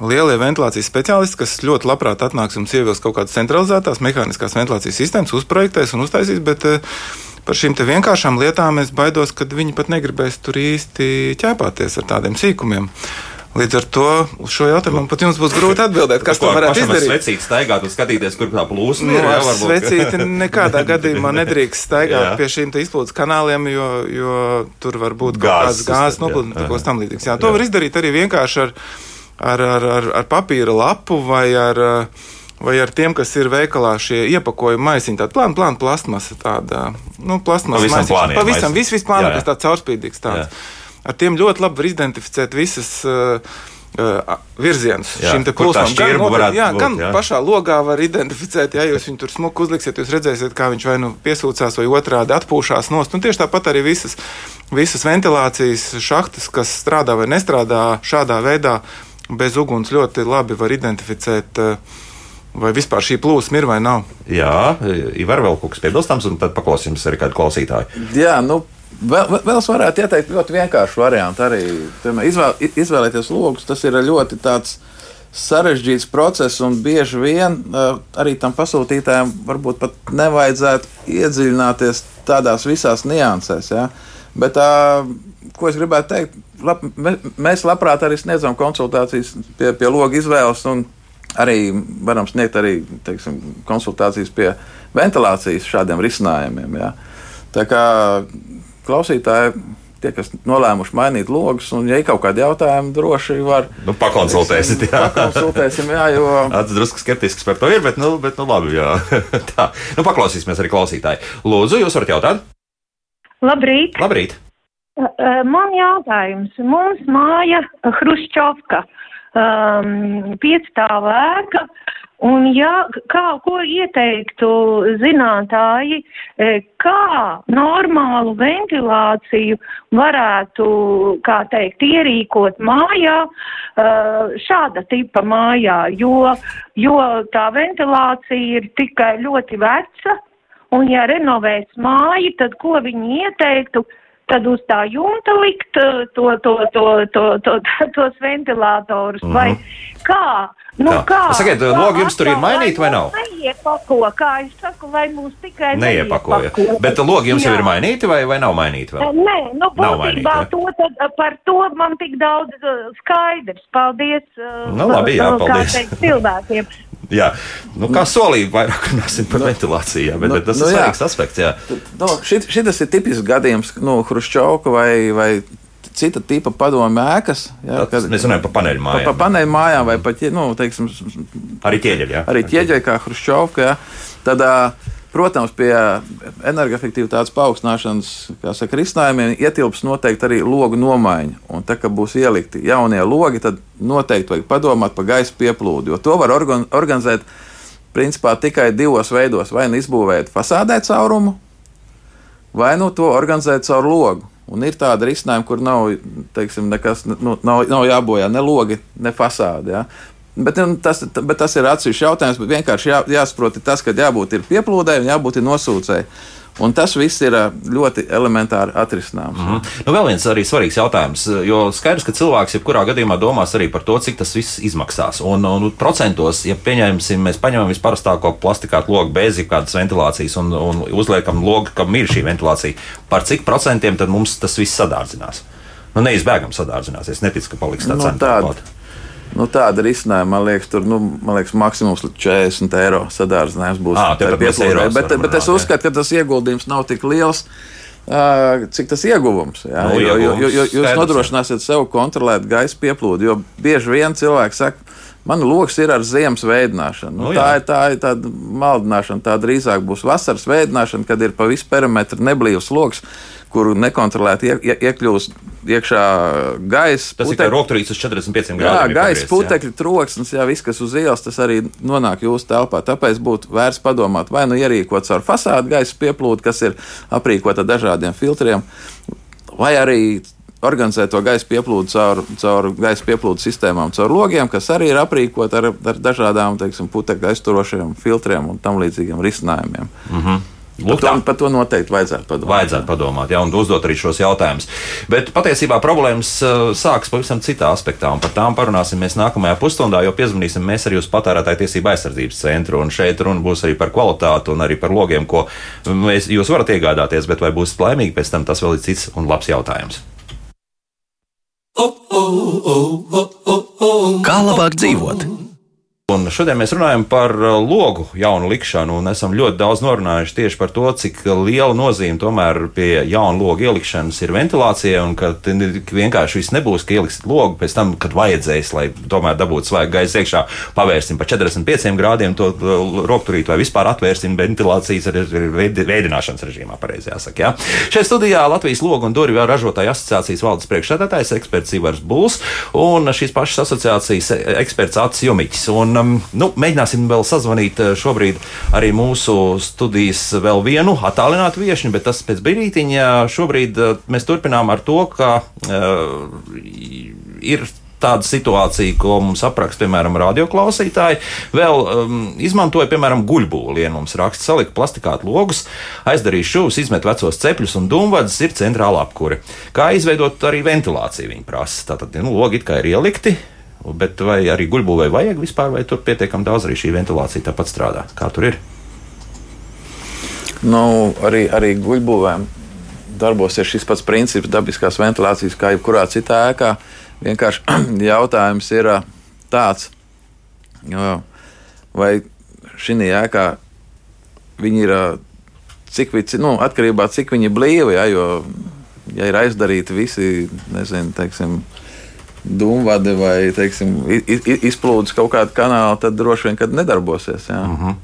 [0.00, 5.36] lielie ventilācijas speciālisti, kas ļoti labprāt atnāks un ievilks kaut kādas centralizētās mehāniskās ventilācijas sistēmas,
[5.36, 6.44] uzprojektēs un uztaisīs.
[6.44, 7.00] Bet, uh,
[7.48, 12.34] Par šīm vienkāršām lietām es baidos, ka viņi pat negribēs tur īsti ķēpāties ar tādiem
[12.36, 12.90] sīkumiem.
[13.56, 14.08] Līdz ar to
[14.44, 17.08] uz šo jautājumu pat jums būs grūti atbildēt, kas to varētu izdarīt.
[17.08, 19.24] Svecīt, staigāt un skatīties, kur tā plūsma nu, ir.
[19.24, 19.64] Jā, varbūt.
[19.64, 24.38] svecīti nekādā gadījumā nedrīkst staigāt pie šīm izplūdes kanāliem, jo, jo
[24.82, 27.30] tur var būt kaut kādas gāzes noplūdes, ko tam līdzīgs.
[27.30, 27.56] Jā, to jā.
[27.56, 28.74] var izdarīt arī vienkārši ar,
[29.54, 31.86] ar, ar, ar, ar papīra lapu vai ar.
[32.58, 36.88] Vai ar tiem, kas ir veikalā šie iepakojumi maisiņi, tāda plāna, plāna plastmasa, tāda,
[37.22, 38.34] nu, plastmasa maisiņa.
[38.34, 40.48] Pavisam, viss, viss plāna, kas tāds caurspīdīgs tāds.
[40.50, 40.77] Jā
[41.08, 43.00] ar tiem ļoti labi var identificēt visas.
[43.08, 43.58] Uh,
[43.98, 44.20] Uh,
[44.60, 45.88] virziens jā, šim plūsmam.
[45.96, 47.08] Gan, notiek, jā, būt, gan jā.
[47.10, 50.98] pašā logā var identificēt, ja jūs viņu tur smuku uzliksiet, jūs redzēsiet, kā viņš vai
[51.02, 53.16] nu piesūcās, vai otrādi atpūšās nost.
[53.16, 54.14] Un tieši tāpat arī visas,
[54.70, 58.76] visas ventilācijas šahtas, kas strādā vai nestrādā šādā veidā,
[59.40, 61.64] bez uguns ļoti labi var identificēt.
[61.64, 62.04] Uh,
[62.58, 64.08] Vai vispār šī plūsma ir vai nav?
[64.26, 64.72] Jā,
[65.20, 68.06] Ivar, vēl kaut kas piebilstams, un tad paklausīsimies arī kādu klausītāju.
[68.18, 68.62] Jā, nu,
[68.98, 71.44] Vēl, vēl es varētu ieteikt ļoti vienkāršu variantu.
[71.46, 71.60] Arī
[72.26, 73.66] izvēl, izvēlēties logus.
[73.68, 74.40] Tas ir ļoti
[75.38, 83.04] sarežģīts process, un bieži vien uh, arī tam pasūtītājam varbūt pat nevajadzētu iedziļināties tādās visās
[83.06, 83.70] niansēs.
[83.70, 83.86] Ja?
[84.34, 85.06] Bet, uh,
[85.58, 86.82] ko es gribētu teikt, lab,
[87.38, 90.86] mēs labprāt arī sniedzam konsultācijas pie, pie logu izvēles, un
[91.38, 91.70] arī
[92.08, 94.54] varam sniegt arī teiksim, konsultācijas pie
[94.96, 96.80] ventilācijas šādiem risinājumiem.
[96.80, 96.94] Ja?
[97.54, 97.84] Tā kā
[98.88, 99.54] klausītāji
[100.02, 103.68] tie, kas nolēmuši mainīt logus, un, ja ir kaut kādi jautājumi, droši var.
[103.86, 105.00] Nu, pakonsultēsim, jā.
[105.08, 106.26] Pakonsultēsim, jā, jo.
[106.52, 108.94] Tas drusku skeptisks par to ir, bet, nu, bet, nu labi, jā.
[109.52, 111.22] Tā, nu, paklausīsimies arī klausītāji.
[111.48, 112.44] Lūdzu, jūs varat jautāt?
[113.44, 113.98] Labrīt!
[114.02, 114.38] Labrīt!
[115.46, 116.56] Man jautājums.
[116.58, 118.80] Mums māja Hruščovka,
[119.38, 121.62] um, piecstāva ēka,
[122.24, 124.48] un ja, kā, ko ieteiktu
[125.02, 126.00] zinātāji,
[126.82, 127.02] kā
[127.52, 129.58] normālu ventilāciju
[129.94, 130.68] varētu,
[131.26, 136.34] kā teikt, ierīkot mājā, uh, šāda tipa mājā, jo,
[136.74, 136.98] jo
[137.34, 140.18] tā ventilācija ir tikai ļoti veca,
[140.74, 143.86] un ja renovēs māju, tad ko viņi ieteiktu?
[144.28, 145.74] Tad uz tā jumta likt
[146.14, 147.58] to, to, to, to, to,
[147.96, 149.22] tos ventilatorus.
[149.22, 149.34] Mm -hmm.
[149.34, 149.56] Vai
[150.04, 150.48] kā?
[150.78, 151.04] Nu, tā.
[151.04, 151.22] kā?
[151.34, 153.10] Sakiet, logi jums tur ir mainīti vai nav?
[153.16, 156.52] Neiepako, kā es saku, lai mūs tikai neiepakoja.
[156.54, 156.78] neiepako.
[156.84, 157.50] Bet logi jums Jā.
[157.50, 159.18] jau ir mainīti vai, vai nav mainīti vēl?
[159.18, 163.64] Nē, nu, būtībā to, tad, par to man tik daudz uh, skaidrs.
[163.74, 164.22] Paldies.
[164.70, 165.74] Nu, labi, jā, paldies.
[165.74, 166.70] teikt, cilvēkiem.
[167.08, 167.30] Jā,
[167.80, 171.00] nu, kā solīja, vairāk runāsim par ventilāciju, jā, bet, nu, bet tas nu, ir svarīgs
[171.06, 171.40] aspekts.
[171.40, 171.54] Jā.
[172.00, 175.30] Nu, šit, šitas ir tipisks gadījums, nu, Hruščovka vai, vai
[175.98, 177.48] cita tipa padomu ēkas.
[177.66, 179.08] Jā, Tad Mēs runājam par paneļu pa, mājām.
[179.08, 180.90] pa paneļu mājām vai pat, nu, teiksim,
[181.68, 182.22] Arī ķieģeļi, jā.
[182.30, 183.64] arī ķieģeļi kā Hruščovka.
[183.64, 183.74] Jā.
[184.28, 184.54] Tad, ā,
[185.18, 185.72] protams, pie
[186.46, 191.40] energoefektivitātes paaugstināšanas, kā saka, risinājumiem ietilps noteikti arī logu nomaiņa.
[191.50, 196.00] Un tā, ka būs ielikti jaunie logi, tad noteikti vajag padomāt par gaisa pieplūdu, jo
[196.02, 197.26] to var organ organizēt
[197.96, 199.50] principā tikai divos veidos.
[199.54, 201.34] Vai nu izbūvēt fasādē caurumu,
[202.54, 204.28] vai nu to organizēt caur logu.
[204.48, 205.90] Un ir tāda risinājuma, kur nav,
[206.36, 209.74] teiksim, nekas, nu, nav, nav jābojā ne logi, ne fasāde.
[209.74, 209.82] Ja?
[210.38, 212.38] Bet, nu, tas, bet tas ir atsevišķs jautājums.
[212.38, 216.06] Vienkārši jā, jāsaprot, tas, ka jābūt ir pieplūdēji un jābūt ir nosūcēji.
[216.58, 219.38] Un tas viss ir ā, ļoti elementāri atrisināms.
[219.38, 219.82] Mm -hmm.
[219.86, 223.82] Nu, vēl viens arī svarīgs jautājums, jo skaidrs, ka cilvēks jebkurā gadījumā domās arī par
[223.82, 225.20] to, cik tas viss izmaksās.
[225.20, 230.82] Un, un procentos, ja pieņemsim, mēs paņemam visparastāko plastikātu logu bez jebkādas ventilācijas un, un
[230.90, 232.74] uzliekam logu, kam ir šī ventilācija,
[233.08, 235.42] par cik procentiem tad mums tas viss sadārdzinās?
[235.94, 237.22] Nu, neizbēgami sadārdzināsies.
[237.22, 238.77] Neticu, ka paliks tāds Nu, tāda.
[239.36, 243.98] Nu, tāda risinājuma, man liekas, tur nu, man liekas, maksimums līdz 40 eiro sadārdzinājums būs.
[244.00, 244.70] Ā, tepat tai mēs pieplūdei.
[244.72, 247.44] eiros bet, bet es runāt, uzskatu, ka tas ieguldījums nav tik liels.
[248.08, 249.66] ā, Cik tas ieguvums?
[249.68, 253.28] Jā, Nu, jo, jo, jo, jo ieguvums jūs skaidrs, nodrošināsiet sev kontrolēt gaisa pieplūdu.
[253.28, 254.78] Jo bieži vien cilvēki saka,
[255.28, 257.12] man lokus ir ar ziemas veidināšanu.
[257.18, 259.20] Nu, Nu, tā, ir, tā ir tāda maldināšana.
[259.26, 263.02] Tā drīzāk būs vasaras veidināšana, kad ir pa visu perimetru neblīvs lokus,
[263.52, 265.36] kuru nekontrolēti ie, ie, iekļūst
[265.68, 266.04] iekšā
[266.70, 267.16] gaisa.
[267.18, 268.94] Tas ir kā rokturīts uz 45 Jā, grādiem.
[268.94, 269.28] ja gaisa jā.
[269.32, 272.82] putekļi, troksnis, jā, viss, kas uz ielas, tas arī nonāk jūsu telpā.
[272.86, 276.76] Tāpēc būtu vērts padomāt, vai nu ierīkot caur fasādu gaisa pieplūdu, kas ir
[277.14, 278.64] aprīkota ar dažādiem filtriem,
[279.58, 280.00] vai arī
[280.64, 285.54] organizēt to gaisa pieplūdu caur, caur gaisa pieplūdu sistēmām, caur logiem, kas arī ir aprīkot
[285.54, 289.90] ar, ar dažādām teiksim, putekļu aizturošiem filtriem un tam līdzīgiem risinājumiem.
[290.78, 292.50] Lūk, Par to, par to noteikti vajadzētu padomāt.
[292.52, 294.68] Vajadzētu padomāt, jā, un uzdot arī šos jautājumus.
[295.10, 300.04] Bet patiesībā problēmas uh, sākas pavisam citā aspektā, un par tām parunāsim mēs nākamajā pusstundā,
[300.06, 302.78] jo piezvanīsim mēs arī uz patērētāju tiesību aizsardzības centru.
[302.84, 305.48] Un šeit runa būs arī par kvalitāti un arī par logiem, ko
[305.90, 309.26] mēs, jūs varat iegādāties, bet vai būs laimīgi pēc tam, tas vēl ir cits un
[309.26, 309.98] labs jautājums.
[314.22, 315.47] Kā labāk dzīvot?
[316.08, 320.56] Un šodien mēs runājam par uh, logu jaunu likšanu, un esam ļoti daudz norunājuši tieši
[320.56, 326.40] par to, cik liela nozīme tomēr pie jaunu logu ielikšanas ir ventilācija, un ka vienkārši
[326.40, 330.42] viss nebūs, ka ieliksit logu pēc tam, kad vajadzēs, lai tomēr dabūtu svaigu gaisu iekšā,
[330.78, 332.48] pavērsim pa 45 grādiem to
[333.12, 337.44] rokturītu vai vispār atvērsim ventilācijas veidināšanas režīmā, pareizi jāsaka.
[337.44, 337.52] Jā.
[337.92, 342.40] Šeit studijā Latvijas logu un durvju ražotāju asociācijas valdes priekšsēdētājs, eksperts Ivars Buls
[342.72, 344.32] un šīs pašas asociācijas
[344.64, 345.68] eksperts Acis Jumiķis.
[345.76, 348.38] Un, um, nu, mēģināsim vēl sazvanīt eh, šobrīd
[348.76, 353.10] arī mūsu studijas vēl vienu attālinātu viesņu, bet tas pēc brīdiņa.
[353.32, 356.24] Šobrīd eh, mēs turpinām ar to, ka uh,
[357.42, 357.66] ir
[358.02, 361.20] tāda situācija, ko mums apraksta, piemēram, radioklausītāji,
[361.56, 363.82] vēl um, izmantoja, piemēram, guļbūli.
[363.84, 365.64] Ja mums raksta, salika plastikātu logus,
[366.08, 369.42] aizdarīja šūnas, izmet vecos cepļus un dūmvadus, ir centrāla apkure.
[369.76, 371.88] Kā izveidot arī ventilāciju, viņi prasa.
[371.92, 373.34] Tātad, nu, logi it kā ir ielikti.
[373.84, 378.04] Bet vai arī guļbūvē vajag vispār, vai tur pietiekami daudz arī šī ventilācija tāpat strādā?
[378.18, 378.58] Kā tur ir?
[380.66, 382.48] Nu, arī, arī guļbuvēm
[383.18, 386.74] darbosies šis pats princips dabiskās ventilācijas, kā jebkurā citā ēkā.
[387.22, 387.78] Vienkārši
[388.10, 388.90] jautājums ir
[389.52, 389.88] tāds,
[391.94, 392.12] vai
[392.78, 393.46] šī ēkā
[394.58, 394.94] viņi ir
[395.94, 397.94] cik nu, atkarībā no cik viņi ir blīvi.
[397.96, 398.26] Ja, jo,
[399.16, 401.60] ja ir aizdarīti visi, nezinu, teiksim,
[402.48, 403.94] dūmvadi vai teiksim,
[404.68, 407.48] izplūdes kaut kāda kanāla, tad droši vien nedarbosies.
[407.50, 407.62] Jā.
[407.64, 407.94] Uh -huh.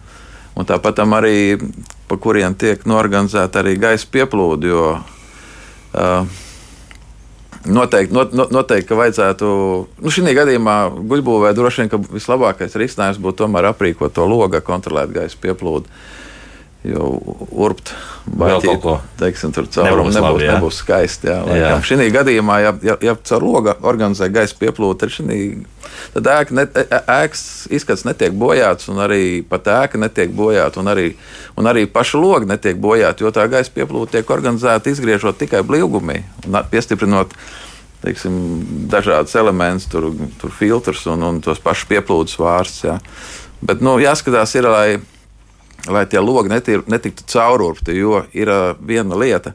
[0.55, 1.59] Un tāpat arī,
[2.09, 4.67] pa kuriem tiek norganizēta arī gaisa pieplūde.
[4.67, 4.99] Jo,
[5.95, 6.27] uh,
[7.65, 9.45] Noteikti, not, noteikti, ka vajadzētu,
[10.03, 15.13] nu, šī gadījumā guļbūvē droši vien, ka vislabākais risinājums būtu tomēr aprīkot to logu, kontrolēt
[15.13, 15.85] gaisa pieplūdi.
[15.85, 16.24] Uh,
[16.85, 17.09] jau
[17.65, 17.95] urbt,
[18.29, 18.85] baļķīt,
[19.21, 20.57] teiksim, tur caurumu nebūs, labi, jā.
[20.59, 21.31] nebūs skaisti.
[21.31, 21.71] Jā, jā.
[21.87, 25.09] Šī gadījumā, ja, ja, ja caur logu organizē gaisa pieplūdu,
[26.13, 31.11] tad, ēka net, ēkas izskats netiek bojāts, un arī pat ēka netiek bojāta, un arī,
[31.57, 36.21] un arī paša loga netiek bojāta, jo tā gaisa pieplūde tiek organizēta izgriežot tikai blīvgumī
[36.45, 37.33] un piestiprinot
[38.05, 38.35] teiksim,
[38.93, 43.01] dažādas elementus, tur, tur filtrus un, un tos pašus pieplūdes vārstus.
[43.65, 44.89] Bet nu, jāskatās, ir, lai
[45.91, 47.97] lai tie logi netir, netiktu caururpti.
[47.99, 49.53] Jo ir uh, viena lieta,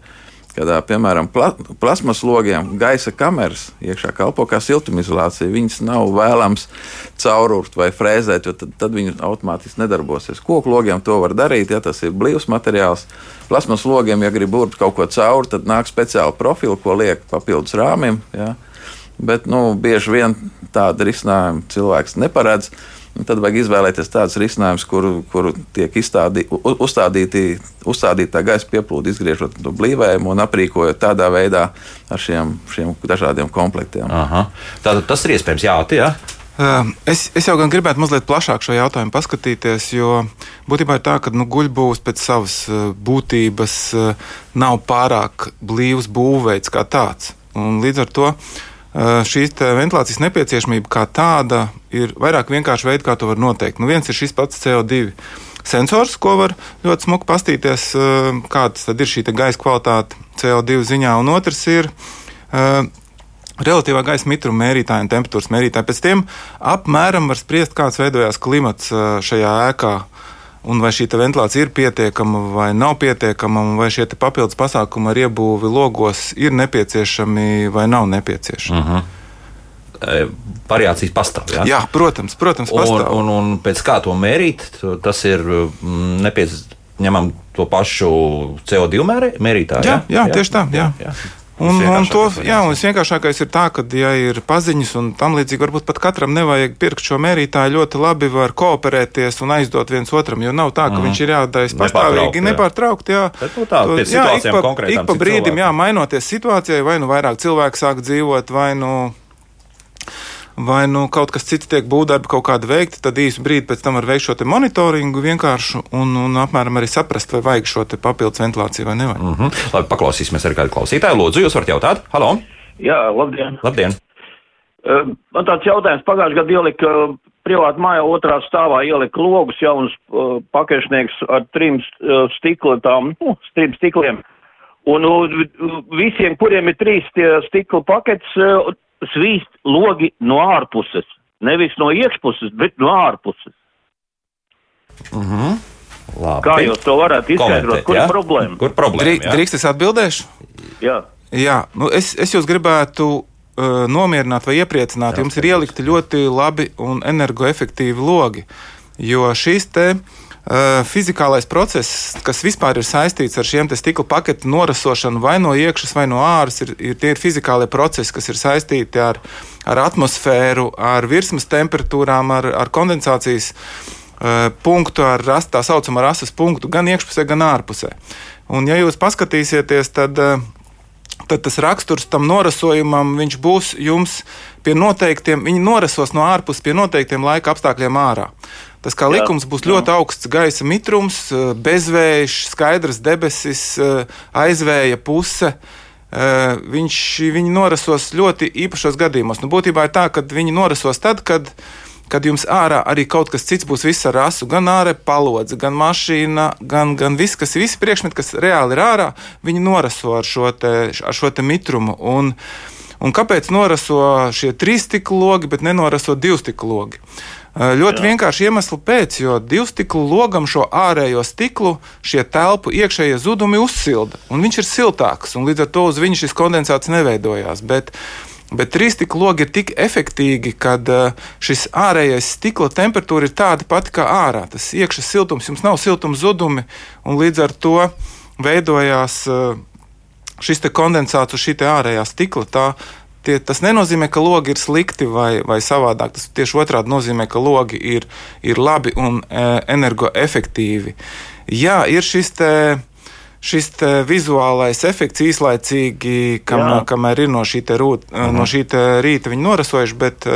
[0.53, 5.49] kad, uh, piemēram, pla, plasmas logiem gaisa kameras iekšā kalpo kā siltumizolācija.
[5.53, 6.67] Viņas nav vēlams
[7.21, 10.41] caururpt vai frēzēt, jo tad, tad viņi automātiski nedarbosies.
[10.45, 13.07] Koku logiem to var darīt, ja tas ir blīvs materiāls.
[13.49, 17.73] Plasmas logiem, ja grib burbt kaut ko cauri, tad nāk speciāli profili, ko liek papildus
[17.77, 18.21] rāmim.
[18.37, 18.53] Ja?
[19.19, 20.37] Bet nu, bieži vien
[20.71, 22.69] tādu risinājumu cilvēks neparedz.
[22.69, 27.43] Un tad vajag izvēlēties tādus risinājumus, kur, kur tiek izstādī, uzstādīti,
[27.89, 31.69] uzstādīta tā gaisa pieplūde, izgriežot to blīvējumu un aprīkojot tādā veidā
[32.09, 34.09] ar šiem, šiem dažādiem komplektiem.
[34.09, 34.47] Aha.
[34.85, 36.03] Tātad tas ir iespējams, jā, tie.
[36.03, 36.13] Ja?
[37.07, 40.25] Es, es jau gan gribētu mazliet plašāk šo jautājumu paskatīties, jo
[40.67, 42.55] būtībā ir tā, ka nu, guļbūvs pēc savas
[42.99, 43.75] būtības
[44.59, 47.31] nav pārāk blīvs būvveids kā tāds.
[47.55, 48.33] Un līdz ar to
[48.95, 53.77] šī ventilācijas nepieciešamība kā tāda ir vairāk vienkārši veidi, kā to var noteikt.
[53.77, 55.11] Nu, viens ir šis pats CO2
[55.67, 57.91] sensors, ko var ļoti smuki pastīties,
[58.49, 61.91] kāda ir šī gaisa kvalitāte CO2 ziņā, un otrs ir
[63.59, 65.85] relatīvā gaisa mitruma mērītāja un temperatūras mērītāja.
[65.85, 66.25] Pēc tiem
[66.57, 69.93] apmēram var spriest, kāds veidojās klimats šajā ēkā
[70.63, 75.71] un vai šī ventilācija ir pietiekama vai nav pietiekama, vai šie papildus pasākumi ar iebūvi
[75.71, 78.79] logos ir nepieciešami vai nav nepieciešami.
[78.79, 78.97] Uh mhm.
[78.97, 79.15] -huh.
[80.69, 81.51] Variācijas pastāv.
[81.51, 81.63] Ja?
[81.65, 83.11] Jā, protams, protams pastāv.
[83.11, 84.61] Un, un, un pēc kā to mērīt,
[85.03, 86.75] tas ir mm, nepieciešams.
[86.99, 88.09] Ņemam to pašu
[88.67, 89.03] CO2
[89.39, 89.85] mērītāju.
[89.87, 90.67] Jā, jā, jā, tieši tā.
[90.71, 90.91] Jā.
[90.99, 91.38] Jā, jā.
[91.59, 95.59] Un, un to, jā, un visvienkāršākais ir tā, ka, ja ir paziņas un tam līdzīgi,
[95.59, 100.43] varbūt pat katram nevajag pirkt šo mērītāju, ļoti labi var kooperēties un aizdot viens otram,
[100.45, 101.07] jo nav tā, ka mm.
[101.09, 103.15] viņš ir jādara pastāvīgi, nepārtraukti.
[103.17, 106.95] Jā, Bet, nu, tā, to, jā, ik pa, ik pa brīdim, jā, mainoties situācijai, vai
[107.03, 108.93] nu vairāk cilvēku sāk dzīvot, vai nu
[110.67, 113.95] vai nu kaut kas cits tiek būvdarbi kaut kāda veikta, tad īsu brīdi pēc tam
[113.99, 118.89] var veikt šo monitoringu vienkārši un, un apmēram arī saprast, vai vajag šo papildus ventilāciju
[118.89, 119.21] vai nevajag.
[119.23, 119.73] Mm -hmm.
[119.73, 121.19] Labi, paklausīsimies ar kādu klausītāju.
[121.21, 122.03] Lūdzu, jūs varat jautāt?
[122.11, 122.37] Halo!
[122.79, 123.59] Jā, labdien!
[123.63, 123.95] Labdien!
[124.79, 129.91] Uh, man tāds jautājums pagājušajā gadā ielika uh, privātu mājā otrā stāvā ielika logus jauns
[130.07, 131.81] uh, pakešnieks ar trim
[132.37, 134.21] stikliem, nu, trim stikliem.
[134.87, 135.03] Un
[135.91, 137.03] visiem, kuriem ir trīs
[137.47, 138.71] stikla paketes, uh,
[139.13, 141.07] svīst logi no ārpuses.
[141.45, 143.55] Nevis no iekšpuses, bet no ārpuses.
[145.13, 145.57] Mm -hmm.
[146.19, 146.49] Labi.
[146.49, 147.83] Kā jūs to varētu izskaidrot?
[147.83, 148.03] Kur ja?
[148.03, 148.57] ir problēma?
[148.57, 149.03] Kur problēma?
[149.03, 149.31] Drī, ja?
[149.31, 150.23] Drīkst es atbildēšu?
[150.81, 151.03] Jā.
[151.31, 155.15] Jā, nu es, es jūs gribētu uh, nomierināt vai iepriecināt.
[155.15, 158.45] Jā, Jums ir ielikti ļoti labi un energoefektīvi logi.
[158.97, 160.28] Jo šīs te Uh,
[160.89, 166.07] fizikālais process, kas vispār ir saistīts ar šiem stikla paketu norasošanu vai no iekšas, vai
[166.07, 169.19] no āras, ir, ir tie ir fizikālie procesi, kas ir saistīti ar,
[169.69, 176.31] ar atmosfēru, ar virsmas temperatūrām, ar, ar kondensācijas uh, punktu, ar rast, tā saucamo rases
[176.31, 177.93] punktu, gan iekšpusē, gan ārpusē.
[178.49, 180.17] Un, ja jūs paskatīsieties, tad,
[181.29, 184.23] tad tas raksturs tam norasojumam būs jums
[184.65, 188.31] pie noteiktiem, viņi norasos no ārpuses pie noteiktiem laika apstākļiem ārā.
[188.85, 189.73] Tas kā likums būs jā.
[189.73, 195.53] ļoti augsts gaisa mitrums, eh, bezvējš, skaidrs debesis, eh, aizvēja puse.
[196.09, 196.95] Eh, viņš
[197.35, 199.43] viņi norasos ļoti īpašos gadījumos.
[199.43, 201.51] Nu, būtībā ir tā, ka viņi norasos tad, kad,
[202.09, 204.47] kad jums ārā arī kaut kas cits būs viss ar rasu.
[204.47, 208.81] Gan ārā palodze, gan mašīna, gan, gan viss, kas ir visi priekšmeti, kas reāli ir
[208.81, 209.13] ārā,
[209.43, 211.93] viņi noraso ar šo, te, ar šo te mitrumu.
[211.99, 212.33] Un,
[212.99, 217.03] un kāpēc noraso šie trīs stikla logi, bet nenoraso divu stikla logi?
[217.57, 218.05] Ļoti Jā.
[218.05, 224.19] vienkārši iemesli pēc, jo divu stiklu logam šo ārējo stiklu šie telpu iekšējie zudumi uzsilda,
[224.29, 227.65] viņš ir siltāks, un līdz ar to uz viņa šis kondensāts neveidojās.
[227.65, 227.93] Bet,
[228.49, 230.79] Bet trīs stikla logi ir tik efektīvi, ka
[231.37, 234.47] šis ārējais stikla temperatūra ir tāda pati kā ārā.
[234.49, 236.65] Tas iekšā siltums, jums nav siltuma zudumi,
[237.05, 237.75] un līdz ar to
[238.41, 239.19] veidojās
[240.41, 242.65] šis kondensāts uz šī ārējā stikla, tā,
[243.23, 246.15] tie, tas nenozīmē, ka logi ir slikti vai, vai savādāk.
[246.15, 248.07] Tas tieši otrādi nozīmē, ka logi ir,
[248.45, 250.95] ir labi un e, energoefektīvi.
[251.59, 252.51] Jā, ir šis te
[253.39, 253.71] šis
[254.07, 256.79] vizuālais efekts īslaicīgi, kam, Jā.
[256.89, 258.35] kamēr ir no šī, rūt, mhm.
[258.35, 258.65] no šī
[259.05, 260.27] rīta viņi norasojuši, bet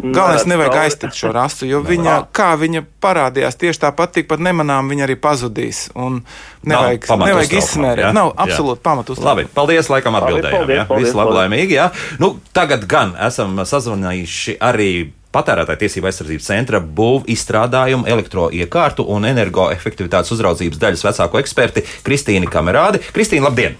[0.00, 5.06] galvenais nevajag aiztikt šo rasu, jo viņa, kā viņa parādījās tieši tāpat, tikpat nemanām viņa
[5.08, 5.86] arī pazudīs.
[5.94, 6.22] Un
[6.66, 8.08] nevajag, nav nevajag izsmērēt.
[8.16, 9.28] Nav absolūti pamatu uz to.
[9.28, 10.56] Labi, paldies, laikam atbildējām.
[10.56, 10.88] Paldies, paldies, ja?
[10.88, 11.90] paldies, Viss lablaimīgi, jā.
[12.22, 14.90] Nu, tagad gan esam sazvanījuši arī
[15.36, 23.04] patērētāja tiesība aizsardzības centra būvu izstrādājumu, elektroiekārtu un energoefektivitātes uzraudzības daļas vecāko eksperti Kristīnu Kamerādi.
[23.12, 23.76] Kristīna, labdien!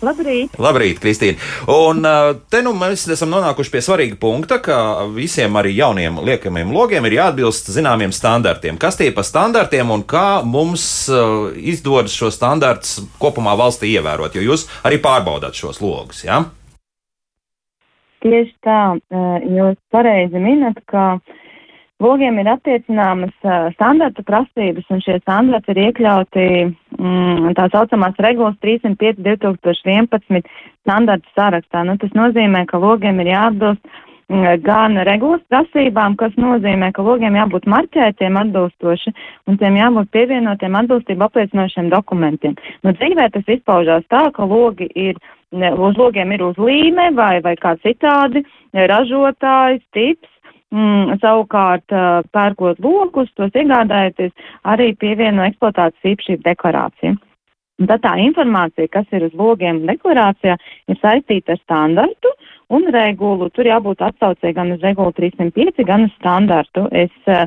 [0.00, 0.54] Labrīt!
[0.56, 1.36] Labrīt, Kristīne!
[1.68, 2.06] Un
[2.48, 4.76] te nu mēs esam nonākuši pie svarīga punkta, ka
[5.12, 8.78] visiem arī jauniem liekamiem logiem ir jāatbilst zināmiem standartiem.
[8.80, 10.86] Kas tie pa standartiem un kā mums
[11.60, 14.40] izdodas šo standartus kopumā valstī ievērot?
[14.40, 16.40] Jo jūs arī pārbaudat šos logus, jā?
[16.40, 16.59] Ja?
[18.20, 18.80] Tieši tā,
[19.48, 21.20] jūs pareizi minat, ka
[22.00, 23.32] logiem ir attiecināmas
[23.76, 26.44] standarta prasības, un šie standarti ir iekļauti
[26.98, 30.52] mm, tā saucamās regulas 305 2011
[30.84, 31.84] standarta sarakstā.
[31.88, 34.00] Nu, tas nozīmē, ka logiem ir jāatbilst
[34.62, 39.12] gan regulas prasībām, kas nozīmē, ka logiem jābūt marķētiem atbilstoši
[39.50, 42.54] un tiem jābūt pievienotiem atbilstību apliecinošiem dokumentiem.
[42.86, 45.18] Nu, dzīvē tas izpaužās tā, ka logi ir,
[45.50, 50.30] uz logiem ir uzlīme vai, vai kā citādi ražotājs, tips,
[50.70, 51.90] Mm, savukārt,
[52.30, 54.30] pērkot lokus, tos iegādājoties,
[54.70, 57.16] arī pievieno eksploatācijas īpašību deklarāciju.
[57.80, 60.54] Un tad tā informācija, kas ir uz logiem deklarācijā,
[60.92, 62.30] ir saistīta ar standartu,
[62.70, 63.50] un regulu.
[63.54, 66.86] Tur jābūt atsaucē gan uz regulu 305, gan uz standartu.
[66.92, 67.46] Es uh,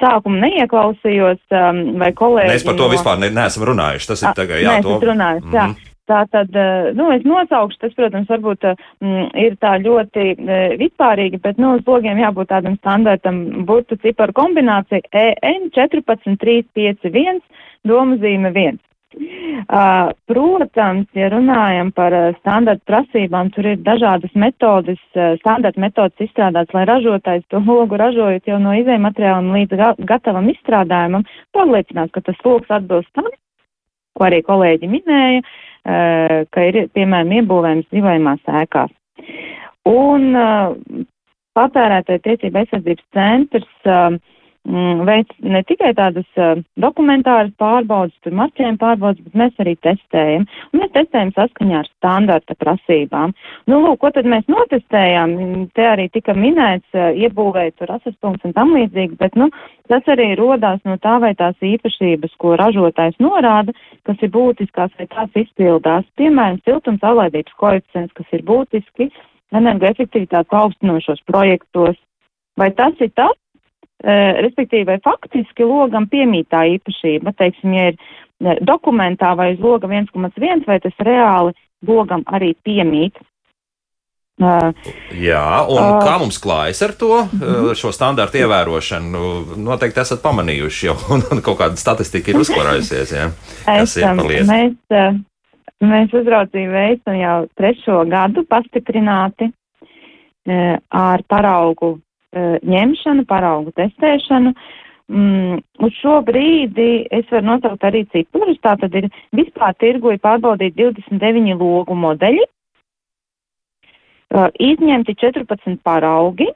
[0.00, 2.54] sākumu neieklausījos, um, vai kolēģi.
[2.54, 2.94] Mēs par to no...
[2.94, 4.10] vispār ne, neesam runājuši.
[4.12, 4.96] Tas ir tagad jā, to.
[5.02, 5.60] Runājuši, mm -hmm.
[5.60, 5.68] jā.
[5.72, 5.92] Mhm.
[6.06, 8.62] Tā tad, eh, nu, es nosaukšu, tas, protams, varbūt
[9.02, 14.36] mm, ir tā ļoti e, vispārīgi, bet, nu, uz logiem jābūt tādam standartam, būtu ciparu
[14.36, 17.42] kombinācija EN 14351,
[17.90, 18.78] domazīme 1.
[19.16, 26.26] Uh, protams, ja runājam par uh, standarta prasībām, tur ir dažādas metodas, uh, standarta metodas
[26.26, 31.24] izstrādāts, lai ražotājs to logu ražojot jau no izējuma materiālam līdz ga gatavam izstrādājumam,
[31.56, 33.30] pārliecinās, ka tas logs atbilst tam,
[34.16, 35.42] ko arī kolēģi minēja,
[36.52, 38.94] ka ir, piemēram, iebūvējums dzīvojumās ēkās.
[39.86, 40.32] Un
[41.56, 43.68] patērētāja tiesība aizsardzības centrs
[44.66, 50.46] veic ne tikai tādas uh, dokumentāras pārbaudas, tur marķējuma pārbaudas, bet mēs arī testējam.
[50.72, 53.34] Un mēs testējam saskaņā ar standarta prasībām.
[53.70, 55.36] Nu, lūk, ko tad mēs notestējām?
[55.76, 59.48] Te arī tika minēts, uh, iebūvēt tur asaspunkts un tam līdzīgi, bet, nu,
[59.92, 63.76] tas arī rodās no tā, vai tās īpašības, ko ražotājs norāda,
[64.08, 66.10] kas ir būtiskās, vai tās izpildās.
[66.18, 69.12] Piemēram, siltums aulaidības koeficients, kas ir būtiski
[69.54, 71.98] energoefektivitātes augstinošos projektos.
[72.56, 73.45] Vai tas ir tas, Eh,
[74.04, 80.66] respektīvi, vai faktiski logam piemītā īpašība, teiksim, ja ir eh, dokumentā vai uz loga 1,1,
[80.66, 81.56] vai tas reāli
[81.86, 83.16] logam arī piemīt.
[84.36, 84.68] Uh,
[85.16, 89.22] Jā, un uh, kā mums klājas ar to, uh, šo standartu ievērošanu?
[89.64, 93.14] Noteikti esat pamanījuši jau, un, un kaut kāda statistika ir uzkorājusies.
[93.16, 93.30] Ja?
[93.78, 94.52] Esam, mēs,
[95.80, 99.48] mēs uzraudzību veicam jau trešo gadu pastiprināti
[100.46, 101.96] ar paraugu
[102.66, 104.52] ņemšanu, paraugu testēšanu.
[105.06, 108.58] Mm, uz šo brīdi es varu nosaukt arī ciprus.
[108.64, 112.44] Tātad ir vispār tirgu ir pārbaudīti 29 logu modeļi,
[114.34, 116.50] uh, izņemti 14 paraugi,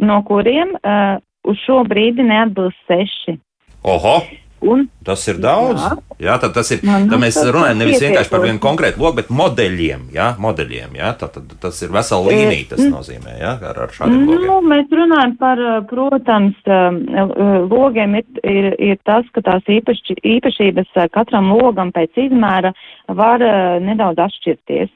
[0.00, 3.36] no kuriem uh, uz šo brīdi neatbilst 6.
[3.84, 4.16] Oho!
[4.60, 5.78] Un, tas ir daudz.
[5.78, 9.20] Jā, jā tad, tas ir, Man, tad mēs runājam nevis vienkārši par vienu konkrētu loku,
[9.20, 10.08] bet modeļiem.
[10.16, 12.66] Jā, modeļiem jā, tad, tad, tas ir vesela līnija.
[12.72, 14.70] Tas nozīmē, jā, ar, ar šādiem nu, logiem.
[14.72, 16.58] Mēs runājam par, protams,
[17.70, 22.74] logiem ir, ir, ir tas, ka tās īpaši, īpašības katram logam pēc izmēra
[23.14, 23.44] var
[23.84, 24.90] nedaudz atšķirties.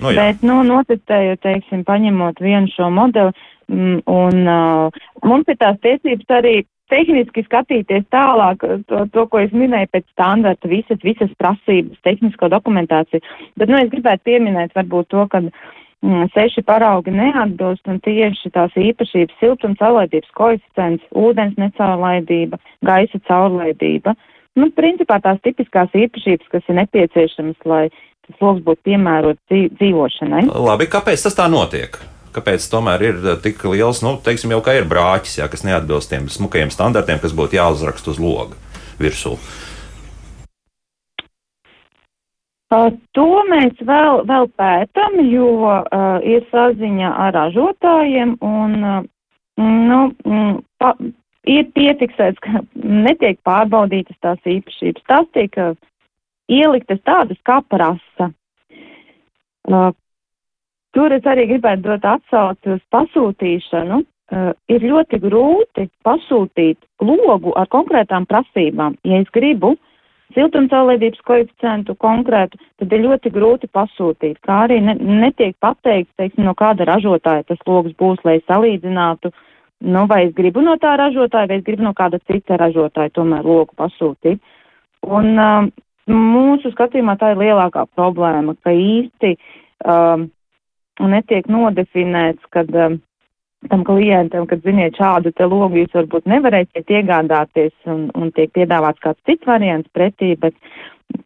[0.00, 0.20] Nu, jā.
[0.20, 3.32] Bet, nu, notestējot, teiksim, paņemot vienu šo modeli,
[3.72, 6.56] mm, un uh, mums ir tās tiesības arī
[6.92, 13.22] tehniski skatīties tālāk, to, to, ko es minēju pēc standarta, visas, visas prasības, tehnisko dokumentāciju.
[13.58, 18.74] Bet, nu, es gribētu pieminēt varbūt to, ka mm, seši paraugi neatbilst, un tieši tās
[18.80, 24.16] īpašības siltums, caurlaidības koeficients, ūdens necaurlaidība, gaisa caurlaidība.
[24.56, 27.86] Nu, principā tās tipiskās īpašības, kas ir nepieciešamas, lai
[28.26, 30.46] tas loks būtu piemērots dzīvošanai.
[30.48, 31.98] Labi, kāpēc tas tā notiek?
[32.36, 36.12] Kāpēc tomēr ir eh, tik liels, nu, teiksim, jau kā ir brāķis, jā, kas neatbilst
[36.12, 38.58] tiem smukajiem standartiem, kas būtu jāuzraksta uz loga
[39.00, 39.36] virsū.
[42.66, 49.04] Uh, to mēs vēl, vēl pētam, jo uh, ir saziņa ar ražotājiem un uh,
[49.62, 50.00] nu,
[50.82, 50.96] pa,
[51.46, 55.06] ir piefiksēts, ka netiek pārbaudītas tās īpašības.
[55.06, 55.78] Tas tiek uh,
[56.50, 58.32] ieliktas tādas kā prasa.
[59.66, 59.94] Uh,
[60.94, 64.02] tur es arī gribētu dot atsauci uz pasūtīšanu.
[64.26, 68.96] Uh, ir ļoti grūti pasūtīt logu ar konkrētām prasībām.
[69.06, 69.76] Ja es gribu
[70.34, 76.56] siltumcaurlaidības koeficientu konkrētu, tad ir ļoti grūti pasūtīt, kā arī ne, netiek pateikts, teiksim, no
[76.58, 79.30] kāda ražotāja tas logs būs, lai salīdzinātu,
[79.86, 83.46] nu, vai es gribu no tā ražotāja, vai es gribu no kāda cita ražotāja tomēr
[83.46, 84.42] logu pasūtīt.
[85.06, 85.70] Un um,
[86.10, 89.36] mūsu skatījumā tā ir lielākā problēma, ka īsti
[89.84, 90.30] um,
[91.00, 92.98] netiek nodefinēts, kad um,
[93.68, 99.02] tam klientam, kad ziniet, šādu te logu jūs varbūt nevarēsiet iegādāties un, un tiek piedāvāts
[99.02, 100.54] kāds cits variants pretī, bet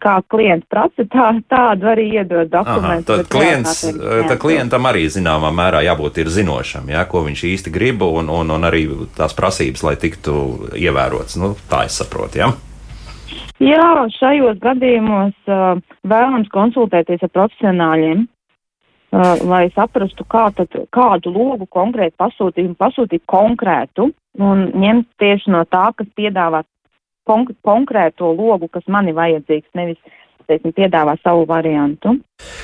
[0.00, 3.14] kā klients prasa, tā, tādu arī iedod dokumentu.
[3.14, 3.82] Aha, tad klients,
[4.28, 8.52] tā klientam arī zināmā mērā jābūt ir zinošam, jā, ko viņš īsti grib un, un,
[8.56, 10.34] un arī tās prasības, lai tiktu
[10.78, 11.38] ievērots.
[11.40, 12.50] Nu, tā es saprotu, jā.
[13.60, 18.24] Jā, šajos gadījumos uh, vēlams konsultēties ar profesionāļiem,
[19.12, 25.64] lai saprastu, kā tad, kādu logu konkrēti pasūtīt, un pasūtīt konkrētu, un ņemt tieši no
[25.66, 26.62] tā, kas piedāvā
[27.26, 29.98] konk konkrēto logu, kas man ir vajadzīgs, nevis,
[30.50, 32.16] teiksim, piedāvā savu variantu.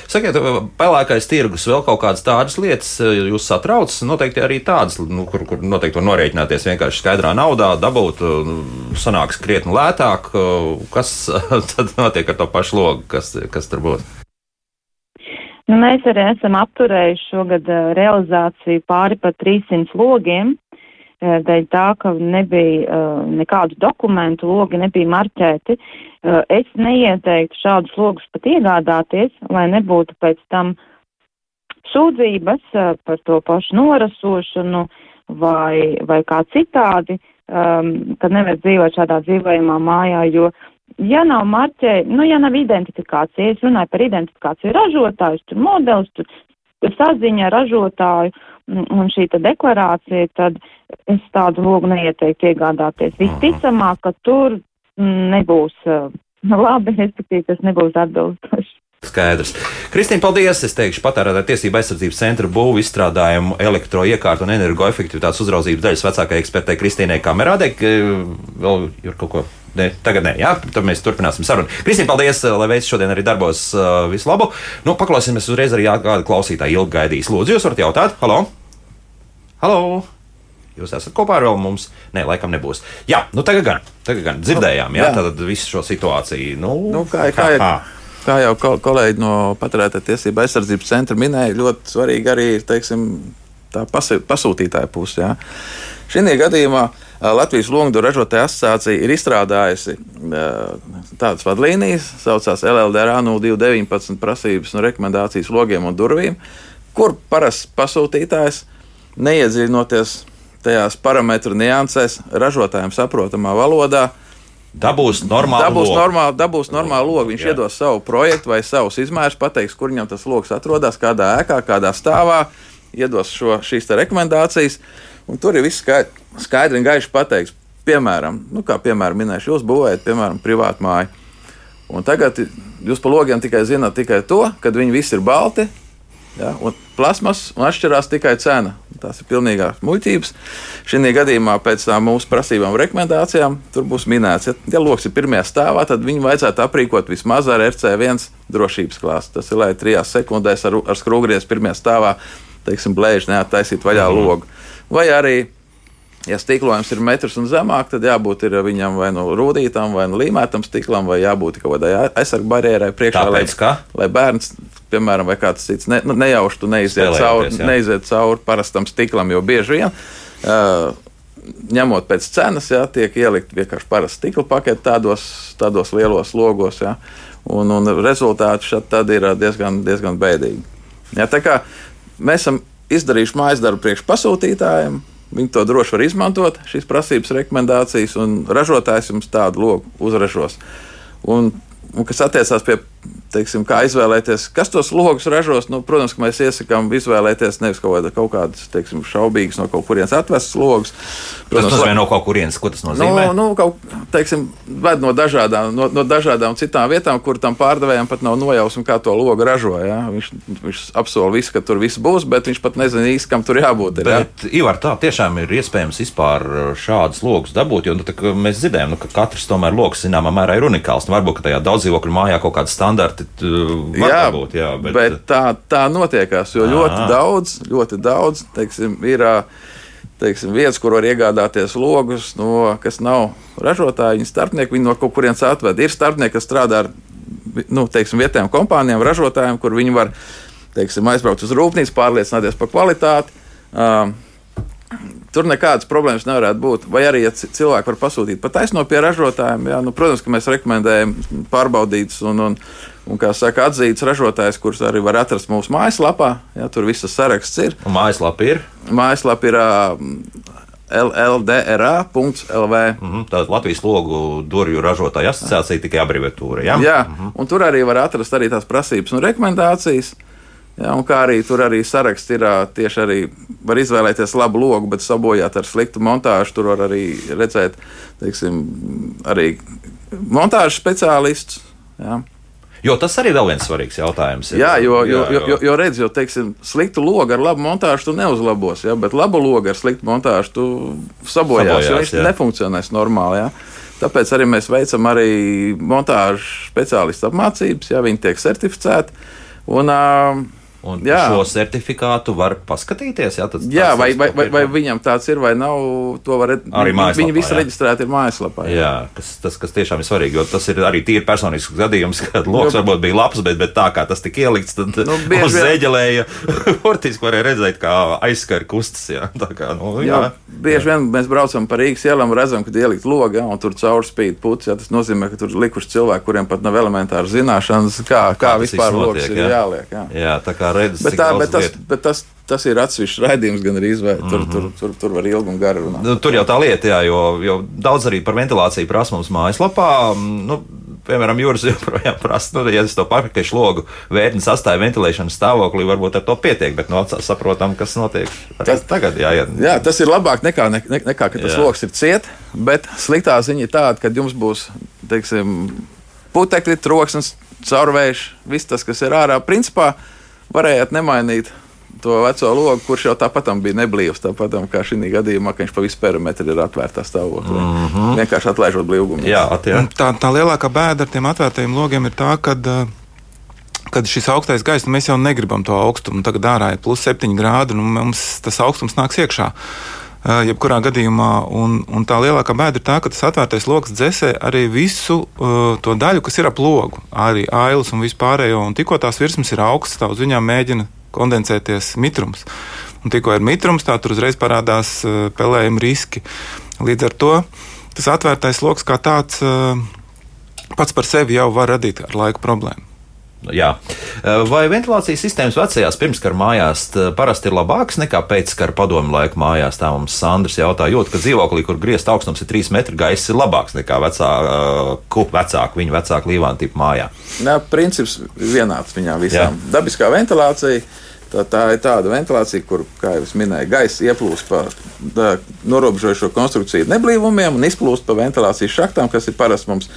[0.07, 0.35] Sakiet,
[0.79, 5.63] pelēkais tirgus vēl kaut kādas tādas lietas jūs satrauc, noteikti arī tādas, nu, kur, kur
[5.63, 8.53] noteikti var norēķināties vienkārši skaidrā naudā, dabūt, uh,
[8.99, 10.31] sanāks krietni lētāk,
[10.91, 11.17] kas
[11.75, 14.26] tad notiek ar to pašu logu, kas, kas tur būs?
[15.67, 21.87] Nu, mēs arī esam apturējuši šogad uh, realizāciju pāri pa 300 logiem, uh, dēļ tā,
[21.99, 25.79] ka nebija uh, nekādu dokumentu, logi nebija marķēti.
[26.51, 30.73] Es neieteiktu šādus logus pat iegādāties, lai nebūtu pēc tam
[31.93, 32.73] sūdzības
[33.07, 34.81] par to pašu norasošanu
[35.39, 37.15] vai, vai kā citādi,
[37.47, 40.49] um, kad nevar dzīvot šādā dzīvojamā mājā, jo
[40.97, 46.95] ja nav marķē, nu, ja nav identifikācija, es runāju par identifikāciju ražotājus, tur modelis, tur
[46.97, 48.33] saziņa ražotāju
[48.67, 50.57] un šī deklarācija, tad
[51.07, 53.15] es tādu logu neieteiktu iegādāties.
[53.19, 54.59] Visticamāk, ka tur
[54.97, 56.09] nebūs uh,
[56.43, 58.75] labi, respektīvi, tas nebūs atbilstoši.
[59.07, 59.53] Skaidrs.
[59.93, 60.63] Kristīna, paldies!
[60.65, 66.79] Es teikšu, patērētāja tiesība aizsardzības centra būvu izstrādājumu elektroiekārtu un energoefektivitātes uzraudzības daļas vecākajai ekspertei
[66.81, 67.69] Kristīnai Kamerādei.
[67.77, 69.45] Vēl ir kaut ko
[69.77, 71.69] Ne, tagad nē, jā, tad mēs turpināsim sarunu.
[71.85, 74.49] Kristīna, paldies, eh, lai veids šodien arī darbos uh, visu labu.
[74.87, 77.29] Nu, paklausīsimies uzreiz arī, kāda klausītāja ilgi gaidīs.
[77.33, 78.15] Lūdzu, jūs varat jautāt?
[78.23, 78.39] Halo!
[79.61, 80.01] Halo!
[80.77, 81.87] Jūs esat kopā ar mums?
[82.13, 82.83] Nē, laikam nebūs.
[83.09, 85.13] Jā, nu tagad gan, tagad gan dzirdējām, jā, jā.
[85.15, 86.57] tad visu šo situāciju.
[86.61, 87.71] Nu, nu, kā, kā, kā,
[88.25, 93.09] kā jau kol kolēģi no patērētāja tiesība aizsardzības centra minēja, ļoti svarīgi arī ir, teiksim,
[93.73, 95.23] tā pasūtītāja puse.
[95.25, 95.33] Jā.
[96.13, 99.95] Šī gadījumā uh, Latvijas Logdu ražotāja asociācija ir izstrādājusi
[101.17, 106.37] tādas vadlīnijas, saucās LLDR 0219 prasības un rekomendācijas logiem un durvīm,
[106.93, 108.63] kur parasts pasūtītājs
[109.17, 110.13] neiedziļinoties
[110.65, 114.07] tajās parametru niansēs, ražotājiem saprotamā valodā.
[114.77, 115.97] Dabūs normālu dabūs logu.
[115.97, 117.31] Normāl, dabūs normālu logu.
[117.31, 117.53] Viņš Jā.
[117.55, 121.93] iedos savu projektu vai savus izmērus, pateiks, kur viņam tas lokus atrodas, kādā ēkā, kādā
[121.97, 122.43] stāvā,
[122.93, 124.77] iedos šo, šīs rekomendācijas.
[125.27, 127.55] Un tur ir viss skaidrs skaidri un gaiši pateikts,
[127.87, 131.09] piemēram, nu, kā piemēram minēšu, jūs būvējat, piemēram, privātu māju.
[131.87, 132.39] Un tagad
[132.83, 135.67] jūs par logiem tikai zināt tikai to, ka viņi visi ir balti.
[136.37, 138.75] Ja, un plasmas un atšķirās tikai cena.
[139.01, 140.33] Tās ir pilnīgās muļķības.
[140.89, 145.15] Šī gadījumā pēc tam mūsu prasībām un rekomendācijām tur būs minēts, ja, ja lokus ir
[145.15, 149.39] pirmajā stāvā, tad viņu vajadzētu aprīkot vismaz ar RC1 drošības klāstu.
[149.39, 152.13] Tas ir, lai trijās sekundēs ar, ar skrūvgriezu pirmajā stāvā,
[152.69, 154.29] teiksim, blēži neattaisīt vaļā mm -hmm.
[154.29, 154.57] logu.
[154.93, 155.37] Vai arī
[156.27, 160.63] Ja stiklojums ir metrs un zemāk, tad jābūt viņam vai nu rūtītam, vai nu līmētam
[160.65, 163.21] stiklam, vai jābūt kaut kādai aizsargu barjerai priekšā.
[163.29, 164.51] Tāpēc, lai, lai bērns,
[164.91, 169.39] piemēram, vai kāds cits, ne, nu, nejauši tu neiziet cauri, neiziet cauri parastam stiklam, jo
[169.45, 170.03] bieži vien.
[170.43, 170.91] Uh,
[171.71, 175.23] ņemot pēc cenas, jā, tiek ielikt vienkārši parasta stikla pakete tādos,
[175.59, 176.97] tādos lielos logos, jā,
[177.47, 180.59] un, un rezultāti šeit ir diezgan, diezgan bēdīgi.
[181.15, 181.61] Jā, tā kā
[182.19, 182.59] mēs esam
[182.93, 189.11] izdarījuši mājas darbu priekš pasūtītājiem, Viņi to droši var izmantot, šīs prasības, rekomendācijas, un ražotājs
[189.11, 190.55] jums tādu logu uzražos.
[191.27, 191.49] Un,
[191.91, 192.77] un kas attiecās pie
[193.33, 195.67] teiksim, kā izvēlēties, kas tos logus ražos.
[195.71, 199.85] Nu, protams, ka mēs iesakām izvēlēties nevis kaut, kāda, kaut kādas teiksim, šaubīgas no kaut
[199.87, 200.93] kurienes atvestas logus.
[201.49, 203.27] Protams, tas nozīmē no kaut kurienes, ko tas nozīmē.
[203.31, 203.81] Nu, nu, kaut,
[204.13, 208.85] teiksim, ved no dažādām, no, no dažādām citām vietām, kur tam pārdevējam pat nav nojausma,
[208.87, 209.75] kā to logu ražo.
[209.83, 209.99] Ja?
[210.13, 210.31] Viņš,
[210.63, 214.03] viņš apsola visu, ka tur viss būs, bet viņš pat nezina īsti, kam tur jābūt.
[214.03, 214.53] Ir, bet, ja?
[214.61, 216.47] Ivar, tā tiešām ir iespējams vispār
[216.79, 220.57] šādus logus dabūt, jo nu, tā, mēs dzirdējām, nu, ka katrs tomēr lokus zināmā mērā
[220.59, 221.07] ir unikāls.
[221.07, 222.73] Nu, varbūt tajā daudzdzīvokļu mājā kaut kādi
[223.23, 224.93] standarti jā, būt, jā, bet...
[224.95, 227.09] bet tā, tā notiekās, jo ļoti Aha.
[227.11, 229.25] daudz, ļoti daudz teiksim, ir.
[230.17, 235.13] Teiksim, vietas, kur var iegādāties logus, no, kas nav ražotāji, viņi starpnieki, viņi no kaut
[235.13, 235.77] kurienes atved.
[235.77, 236.89] Ir starpnieki, kas strādā ar
[237.69, 240.09] nu, teiksim, vietējām kompānijām, ražotājiem, kur viņi var
[240.73, 243.45] teiksim, aizbraukt uz rūpnīcu, pārliecināties par kvalitāti.
[243.69, 244.09] Uh,
[245.37, 246.85] Tur nekādas problēmas nevarētu būt.
[246.89, 250.49] Vai arī, ja cilvēki var pasūtīt pat taisno pie ražotājiem, jā, nu, protams, ka mēs
[250.49, 251.11] rekomendējam
[251.51, 252.55] pārbaudītus un, un,
[253.05, 256.31] un kā saka, atzīts ražotājs, kurus arī var atrast mūsu mājaslapā.
[256.57, 257.77] Jā, tur viss saraksts ir.
[257.85, 258.63] Un mājaslapa ir?
[258.89, 259.93] Mājaslapa ir uh,
[261.05, 262.75] LLDRA.CLV.
[262.97, 266.65] Mm -hmm, tā ir Latvijas logu durvju ražotāja asociācija, tikai abreviatūra.
[266.65, 266.81] Ja?
[266.81, 267.31] Jā, mm -hmm.
[267.35, 270.15] un tur arī var atrast arī tās prasības un rekomendācijas.
[270.77, 272.43] Ja, un kā arī tur arī saraksts ir
[272.77, 273.19] tieši arī
[273.65, 276.53] var izvēlēties labu logu, bet sabojāt ar sliktu montāžu.
[276.53, 277.03] Tur var arī
[277.33, 277.79] redzēt,
[278.21, 278.59] teiksim,
[279.25, 279.55] arī
[280.13, 281.63] montāžas speciālistus.
[281.97, 282.19] Ja.
[282.85, 284.51] Jo tas arī ir viens svarīgs jautājums.
[284.53, 288.13] Jā, jo, jo, jo, jo, jo redz, jo teiksim, sliktu logu ar labu montāžu tu
[288.17, 290.65] neuzlabos, ja, bet labu logu ar sliktu montāžu tu
[291.25, 293.41] sabojās, sabojās jo viņš nefunkcionēs normāli.
[293.41, 293.49] Ja.
[293.97, 295.31] Tāpēc arī mēs veicam arī
[295.73, 299.25] montāžu speciālistu apmācības, ja viņi tiek certificēti.
[299.73, 300.45] Un, uh,
[300.85, 301.19] Un jā.
[301.31, 303.39] šo certifikātu var paskatīties.
[303.39, 305.81] Jā, jā vai, vai, vai, vai viņam tāds ir vai nav,
[306.23, 307.17] to var arī mājaslapā.
[307.17, 308.67] Viņi visi reģistrēti ir mājaslapā.
[308.69, 312.21] Jā, jā kas, tas, kas tiešām ir svarīgi, jo tas ir arī tīri personisks gadījums,
[312.29, 315.17] kad loks jo, varbūt bija labs, bet, bet tā kā tas tika ielikts, tad nu,
[315.41, 316.27] uz zēģelēja
[316.83, 317.95] portiski varēja redzēt, kā
[318.29, 319.09] aizskar kustas.
[319.11, 320.93] Jā, kā, nu, jā, jā, bieži jā.
[320.93, 324.69] vien mēs braucam pa Rīgas ielām, redzam, kad ielikt logu, un tur caurspīd puts.
[324.69, 328.55] Jā, tas nozīmē, ka tur likuši cilvēki, kuriem pat nav elementāras zināšanas, kā, kā, kā
[328.61, 329.91] vispār loks ir jāliek.
[329.91, 330.05] Jā.
[330.13, 330.37] Jā,
[330.67, 331.03] kā redzes.
[331.05, 334.23] Bet, tā, bet, tas, bet tas, tas ir atsevišķs raidījums, gan arī izvēle.
[334.23, 334.51] Tur, mm -hmm.
[334.51, 336.03] tur, tur, tur var ilgi un gari runāt.
[336.03, 340.15] Nu, tur jau tā lieta, jā, jo, jo daudz arī par ventilāciju prasa mums mājaslapā.
[340.17, 340.63] Nu,
[341.07, 346.19] piemēram, jūras joprojām prasa, nu, ja es to pakaļ logu vērtni sastāju ventilēšanas stāvoklī, varbūt
[346.19, 349.17] ar to pietiek, bet no nu, saprotam, kas notiek tas, tagad.
[349.19, 349.47] Jā, jā.
[349.61, 351.63] jā, tas ir labāk nekā, ne, ne, nekā ka tas jā.
[351.63, 354.67] lokus ir ciet, bet sliktā ziņa ir tāda, ka jums būs,
[355.07, 355.71] teiksim,
[356.35, 357.35] putekļi, troksnis,
[357.67, 359.95] caurvējš, viss tas, kas ir ārā, principā
[360.53, 361.51] varējāt nemainīt
[362.01, 364.21] to veco logu, kurš jau tāpat bija neblīvs.
[364.21, 367.57] Tāpat kā šī gadījumā, ka viņš pa visu perimetru ir atvērtā stāvoklī.
[367.57, 368.15] Mm -hmm.
[368.21, 369.25] Vienkārši atlaižot blīvumu.
[369.25, 369.87] Jā, jā.
[369.97, 372.55] Tā, tā lielākā bēda ar tiem atvērtajiem logiem ir tā, ka.
[373.87, 376.21] Kad šis augstais gaiss, nu mēs jau negribam to augstumu.
[376.21, 379.51] Tagad ārā ir plus 7 grādi, un mums tas augstums nāks iekšā.
[380.27, 384.65] Jebkurā gadījumā, un, un tā lielākā bēda ir tā, ka tas atvērtais lokus dzēsē arī
[384.67, 388.65] visu uh, to daļu, kas ir ap logu, arī ailes un vispārējo.
[388.67, 392.43] Un tikko tās virsmas ir augstas, tā uz viņām mēģina kondensēties mitrums.
[393.05, 396.25] Un tikko ir mitrums, tā tur uzreiz parādās uh, pelējuma riski.
[396.83, 397.33] Līdz ar to
[397.95, 399.79] tas atvērtais lokus kā tāds uh,
[400.75, 402.96] pats par sevi jau var radīt ar laiku problēmu.
[403.53, 403.75] Jā.
[404.49, 409.77] Vai ventilācijas sistēmas vecajās pirmskara mājās parasti ir labākas nekā pēckara padomu laika mājās?
[409.79, 413.37] Tā mums Sandrs jautā, jūt, ka dzīvoklī, kur griezt augstums ir 3 metri, gaiss ir
[413.37, 417.09] labāks nekā vecāku, vecāku viņa vecāku līvānu tipu mājā.
[417.45, 419.53] Nē, princips vienāds viņām visām.
[419.53, 419.73] Jā.
[419.77, 420.81] Dabiskā ventilācija.
[421.27, 424.61] Tā, tā ir tāda ventilācija, kur, kā jau minēju, gaisa ieplūst pa
[425.67, 429.89] norobežojošo konstrukciju neblīvumiem un izplūst pa ventilācijas šaktām, kas ir parasti mums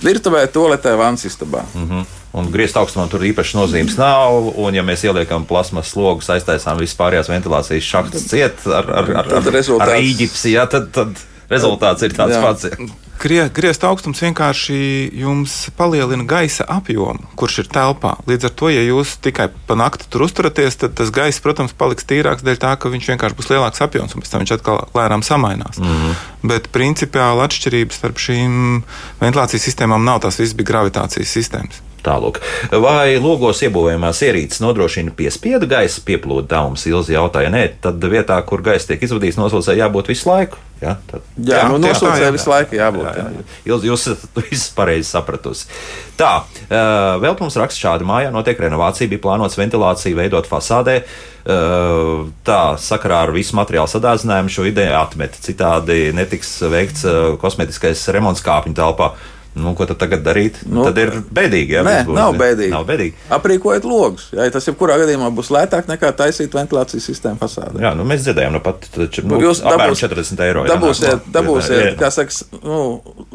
[0.00, 1.66] virtuvē, toaletē, vannas istabā.
[1.74, 2.21] Mm -hmm.
[2.32, 4.52] Un griezt augstumā tur īpaši nozīmes nav.
[4.56, 9.30] Un, ja mēs ieliekam plasmas slogus, aiztaisām visas pārējās ventilācijas šachtas ciet ar, ar, ar,
[9.36, 11.20] ar, ar, ar rīģipsi, jā, tad, tad
[11.52, 12.42] rezultāts ir tāds jā.
[12.44, 12.68] pats.
[12.72, 12.92] Jā.
[13.22, 14.76] Griezt augstums vienkārši
[15.14, 18.16] jums palielina gaisa apjomu, kurš ir telpā.
[18.26, 22.08] Līdz ar to, ja jūs tikai pa nakti tur uzturaties, tad tas gaiss, protams, paliks
[22.08, 25.22] tīrāks dēļ tā, ka viņš vienkārši būs lielāks apjoms, un pēc tam viņš atkal lēnām
[25.22, 25.78] samainās.
[25.78, 26.26] Mm -hmm.
[26.50, 28.82] Bet principiāli atšķirības starp šīm
[29.20, 30.24] ventilācijas sistēmām nav.
[30.26, 31.91] Tās visas bija gravitācijas sistēmas.
[32.02, 32.40] Tālāk.
[32.82, 36.48] Vai logos iebūvējumās ierīces nodrošina piespiedu gaisa pieplūdu?
[36.50, 37.52] Tā mums ilgi jautāja.
[37.52, 40.58] Nē, tad vietā, kur gaisa tiek izvadīts, nosaucēji jābūt visu laiku.
[40.82, 40.96] Ja?
[41.06, 43.06] Tad, jā, jā, nu, nosaucēji visu laiku jābūt.
[43.06, 43.44] Jā, jā.
[43.70, 45.68] Ilgi, jūs esat visu pareizi sapratusi.
[46.18, 46.32] Tā,
[47.22, 50.96] vēl mums raksta šādi mājā notiek renovācija, bija plānots ventilāciju veidot fasādē.
[51.42, 55.38] Tā sakarā ar visu materiālu sadārzinājumu šo ideju atmet.
[55.46, 57.06] Citādi netiks veikts
[57.42, 59.12] kosmetiskais remonts kāpņu telpā.
[59.54, 60.62] Nu, ko tad tagad darīt?
[60.64, 61.74] Nu, tad ir bēdīgi.
[61.76, 62.38] Jā, Nē, būs, nav jā.
[62.40, 62.70] bēdīgi.
[62.72, 63.12] Nav bēdīgi.
[63.36, 64.30] Aprīkojiet logus.
[64.32, 67.82] Jā, tas jebkurā gadījumā būs lētāk nekā taisīt ventilācijas sistēmu fasādē.
[67.84, 70.64] Jā, nu, mēs dzirdējām, nu, pat nu, Nu, jūs dabūs- 40 eiro.
[70.64, 71.92] jā, Dabūsiet, nāk, dabūsiet jā.
[72.00, 72.32] kā saka,
[72.64, 72.78] nu,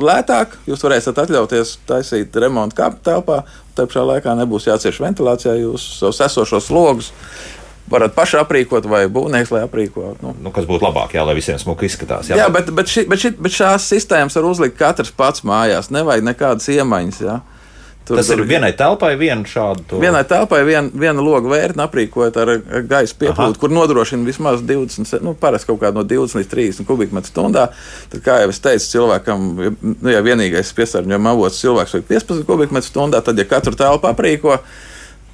[0.09, 0.57] lētāk.
[0.67, 3.43] Jūs varēsiet atļauties taisīt remontu kāpņu telpā.
[3.77, 5.53] Tā pašā laikā nebūs jācieš ventilācijā.
[5.61, 7.11] Jūs savus esošos logus
[7.91, 10.17] varat paši aprīkot vai būvnieks, lai aprīkotu.
[10.21, 10.35] Nu.
[10.47, 12.29] Nu, kas būtu labāk, jā, lai visiem smuki izskatās.
[12.33, 15.91] Jā, bet, bet, ši, bet, ši, bet šās sistēmas var uzlikt katrs pats mājās.
[15.95, 17.21] Nevajag nekādas iemaņas.
[17.23, 17.39] Jā.
[18.07, 19.97] Tur, Tas ir vienai telpai, viena šāda.
[19.99, 22.53] Vienai telpai vien, viena loga vērtne aprīkot ar,
[22.87, 26.87] gaisa pieplūdu, kur nodrošina vismaz 20, se- nu, parasti kaut kādu no 20 līdz 30
[26.87, 27.65] kubikmetru stundā.
[28.13, 29.43] Tad, kā jau es teicu, cilvēkam,
[29.83, 34.55] nu, ja vienīgais piesārņojuma avots cilvēks vajag 15 kubikmetru stundā, tad, ja katru telpu aprīko,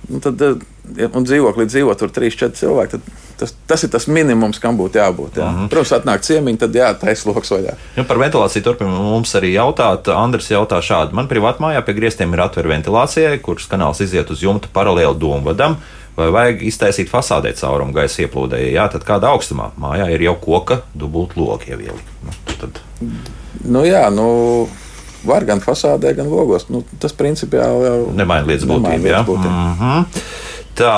[0.10, 4.60] nu, tad, eh, un dzīvoklī dzīvo tur 3-4 cilvēki, tad tas, tas ir tas minimums,
[4.62, 5.40] kam būtu jābūt.
[5.40, 5.50] Jā.
[5.50, 5.72] Mhm.
[5.72, 7.76] Protams, atnāk ciemiņi, tad jātaisa loks vaļā.
[7.98, 10.12] Nu, par ventilāciju turpinām mums arī jautāt.
[10.14, 11.16] Andris jautā šādi.
[11.18, 15.78] Man privātā mājā pie griestiem ir atvērta ventilācija, kuras kanāls iziet uz jumta paralēli domvadam.
[16.14, 18.76] Vai vajag iztaisīt fasādē caurumu gaisa ieplūdēji?
[18.76, 22.12] Jā, tad kādā augstumā mājā ir jau koka dubultloki ielikt.
[22.22, 22.78] Nu, tad
[23.64, 24.68] Nu, jā, nu,
[25.28, 26.68] var gan fasādē, gan logos.
[26.72, 29.10] Nu, tas principiāli jau nemaina lietas būtību.
[29.12, 29.22] jā?
[29.28, 29.60] būtību.
[29.74, 30.08] Mhm.
[30.74, 30.94] Tā,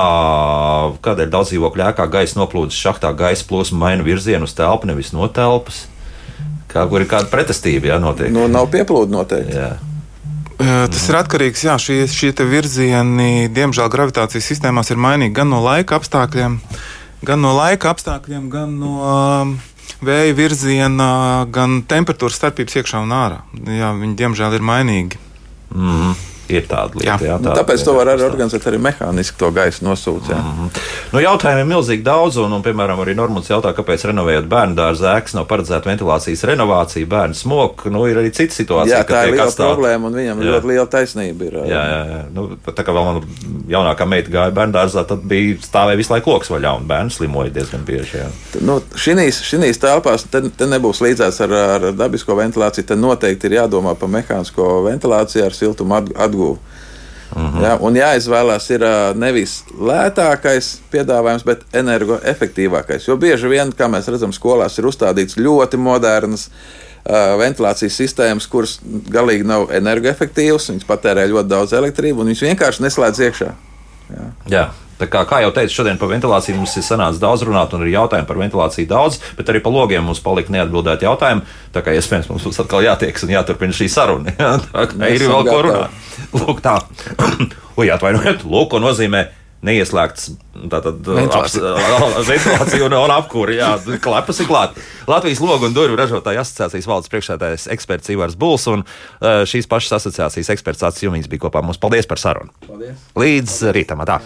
[1.03, 5.27] kādēļ daudz dzīvokļu ēkā gaisa noplūdes šachtā gaisa plūsma maina virzienu uz telpu, nevis no
[5.27, 5.81] telpas?
[6.71, 8.31] Kā, kur ir kāda pretestība, jā, notiek?
[8.31, 9.57] nu, nav pieplūdu noteikti.
[9.59, 9.73] Jā.
[10.55, 13.49] Tas ir atkarīgs no šie, šie te virzieni.
[13.51, 16.55] Diemžēl gravitācijas sistēmās ir mainīgi gan no laika apstākļiem,
[17.27, 19.55] gan no laika apstākļiem, gan no um,
[20.03, 21.09] vēja virziena,
[21.51, 23.41] gan temperatūras starpības iekšā un ārā.
[23.69, 25.21] Jā, viņi diemžēl ir mainīgi.
[25.75, 26.15] Mm,
[26.49, 27.27] ir tāda lieta, jā.
[27.29, 27.37] Jā.
[27.39, 30.35] Nu, tāda tāpēc lieta, to var arī organizēt arī mehāniski, to gaisa nosūcēt.
[30.37, 30.69] Mhm.
[31.13, 35.15] Nu, jautājumu ir milzīgi daudz, un, un piemēram, arī Normons jautā, kāpēc renovējot bērnu dārza
[35.19, 37.89] ēkas nav paredzēta ventilācijas renovācija, bērnu smoka.
[37.89, 38.97] Nu, ir arī cita situācija.
[38.99, 40.49] Jā, tā ir liela atstāt- problēma, un viņam Jā.
[40.51, 41.53] ļoti liela taisnība ir.
[41.71, 42.21] Jā, jā, jā.
[42.35, 43.21] Nu, tā kā vēl mana
[43.69, 47.53] jaunākā meita gāja bērnu dārzā, tad bija stāvēja visu laiku lokus vaļā, un bērns slimoja
[47.55, 48.17] diezgan bieži.
[48.21, 48.27] Jā.
[48.61, 52.85] Nu, šinīs, šinīs telpās te, te nebūs līdzēts ar, ar dabisko ventilāciju.
[52.85, 56.59] Te noteikti ir jādomā par mehānisko ventilāciju ar siltumu atg- atguvu.
[57.35, 57.63] Uh -huh.
[57.63, 58.83] ja, un jāizvēlās ir
[59.15, 63.07] nevis lētākais piedāvājums, bet energoefektīvākais.
[63.07, 66.49] Jo bieži vien, kā mēs redzam, skolās ir uzstādīts ļoti modernas
[67.05, 68.79] ā, ventilācijas sistēmas, kuras
[69.09, 70.69] galīgi nav energoefektīvas.
[70.69, 73.51] Viņas patērē ļoti daudz elektrības, un viņas vienkārši neslēdz iekšā.
[74.09, 74.31] Jā.
[74.47, 74.69] Jā.
[74.99, 77.95] Tā kā, kā jau teicu, šodien par ventilāciju mums ir sanācis daudz runāt, un arī
[77.97, 81.43] jautājumu par ventilāciju daudz, bet arī par logiem mums palika neatbildēti jautājumi.
[81.75, 84.35] Tā kā iespējams mums būs atkal jātiekas un jāturpina šī saruna.
[84.39, 86.05] Jā, tā kā Mēs ir vēl ko runāt.
[86.35, 86.77] Lūk, tā.
[87.79, 89.25] Ui, atvainojiet, lūk, ko nozīmē
[89.65, 90.29] neieslēgts
[90.71, 92.85] tātad, Ventilācija.
[92.85, 93.55] un, un apkūra.
[93.57, 93.73] Jā,
[94.03, 94.79] klepas ir klāt.
[95.09, 99.99] Latvijas logu un durvju ražotāju asociācijas valdes priekšsēdētājs eksperts Ivars Buls un uh, šīs pašas
[99.99, 101.81] asociācijas eksperts Acis Jumīns bija kopā mums.
[101.81, 102.53] Paldies par sarunu!
[102.67, 103.07] Paldies!
[103.19, 104.05] Līdz rītam!
[104.07, 104.21] Tā.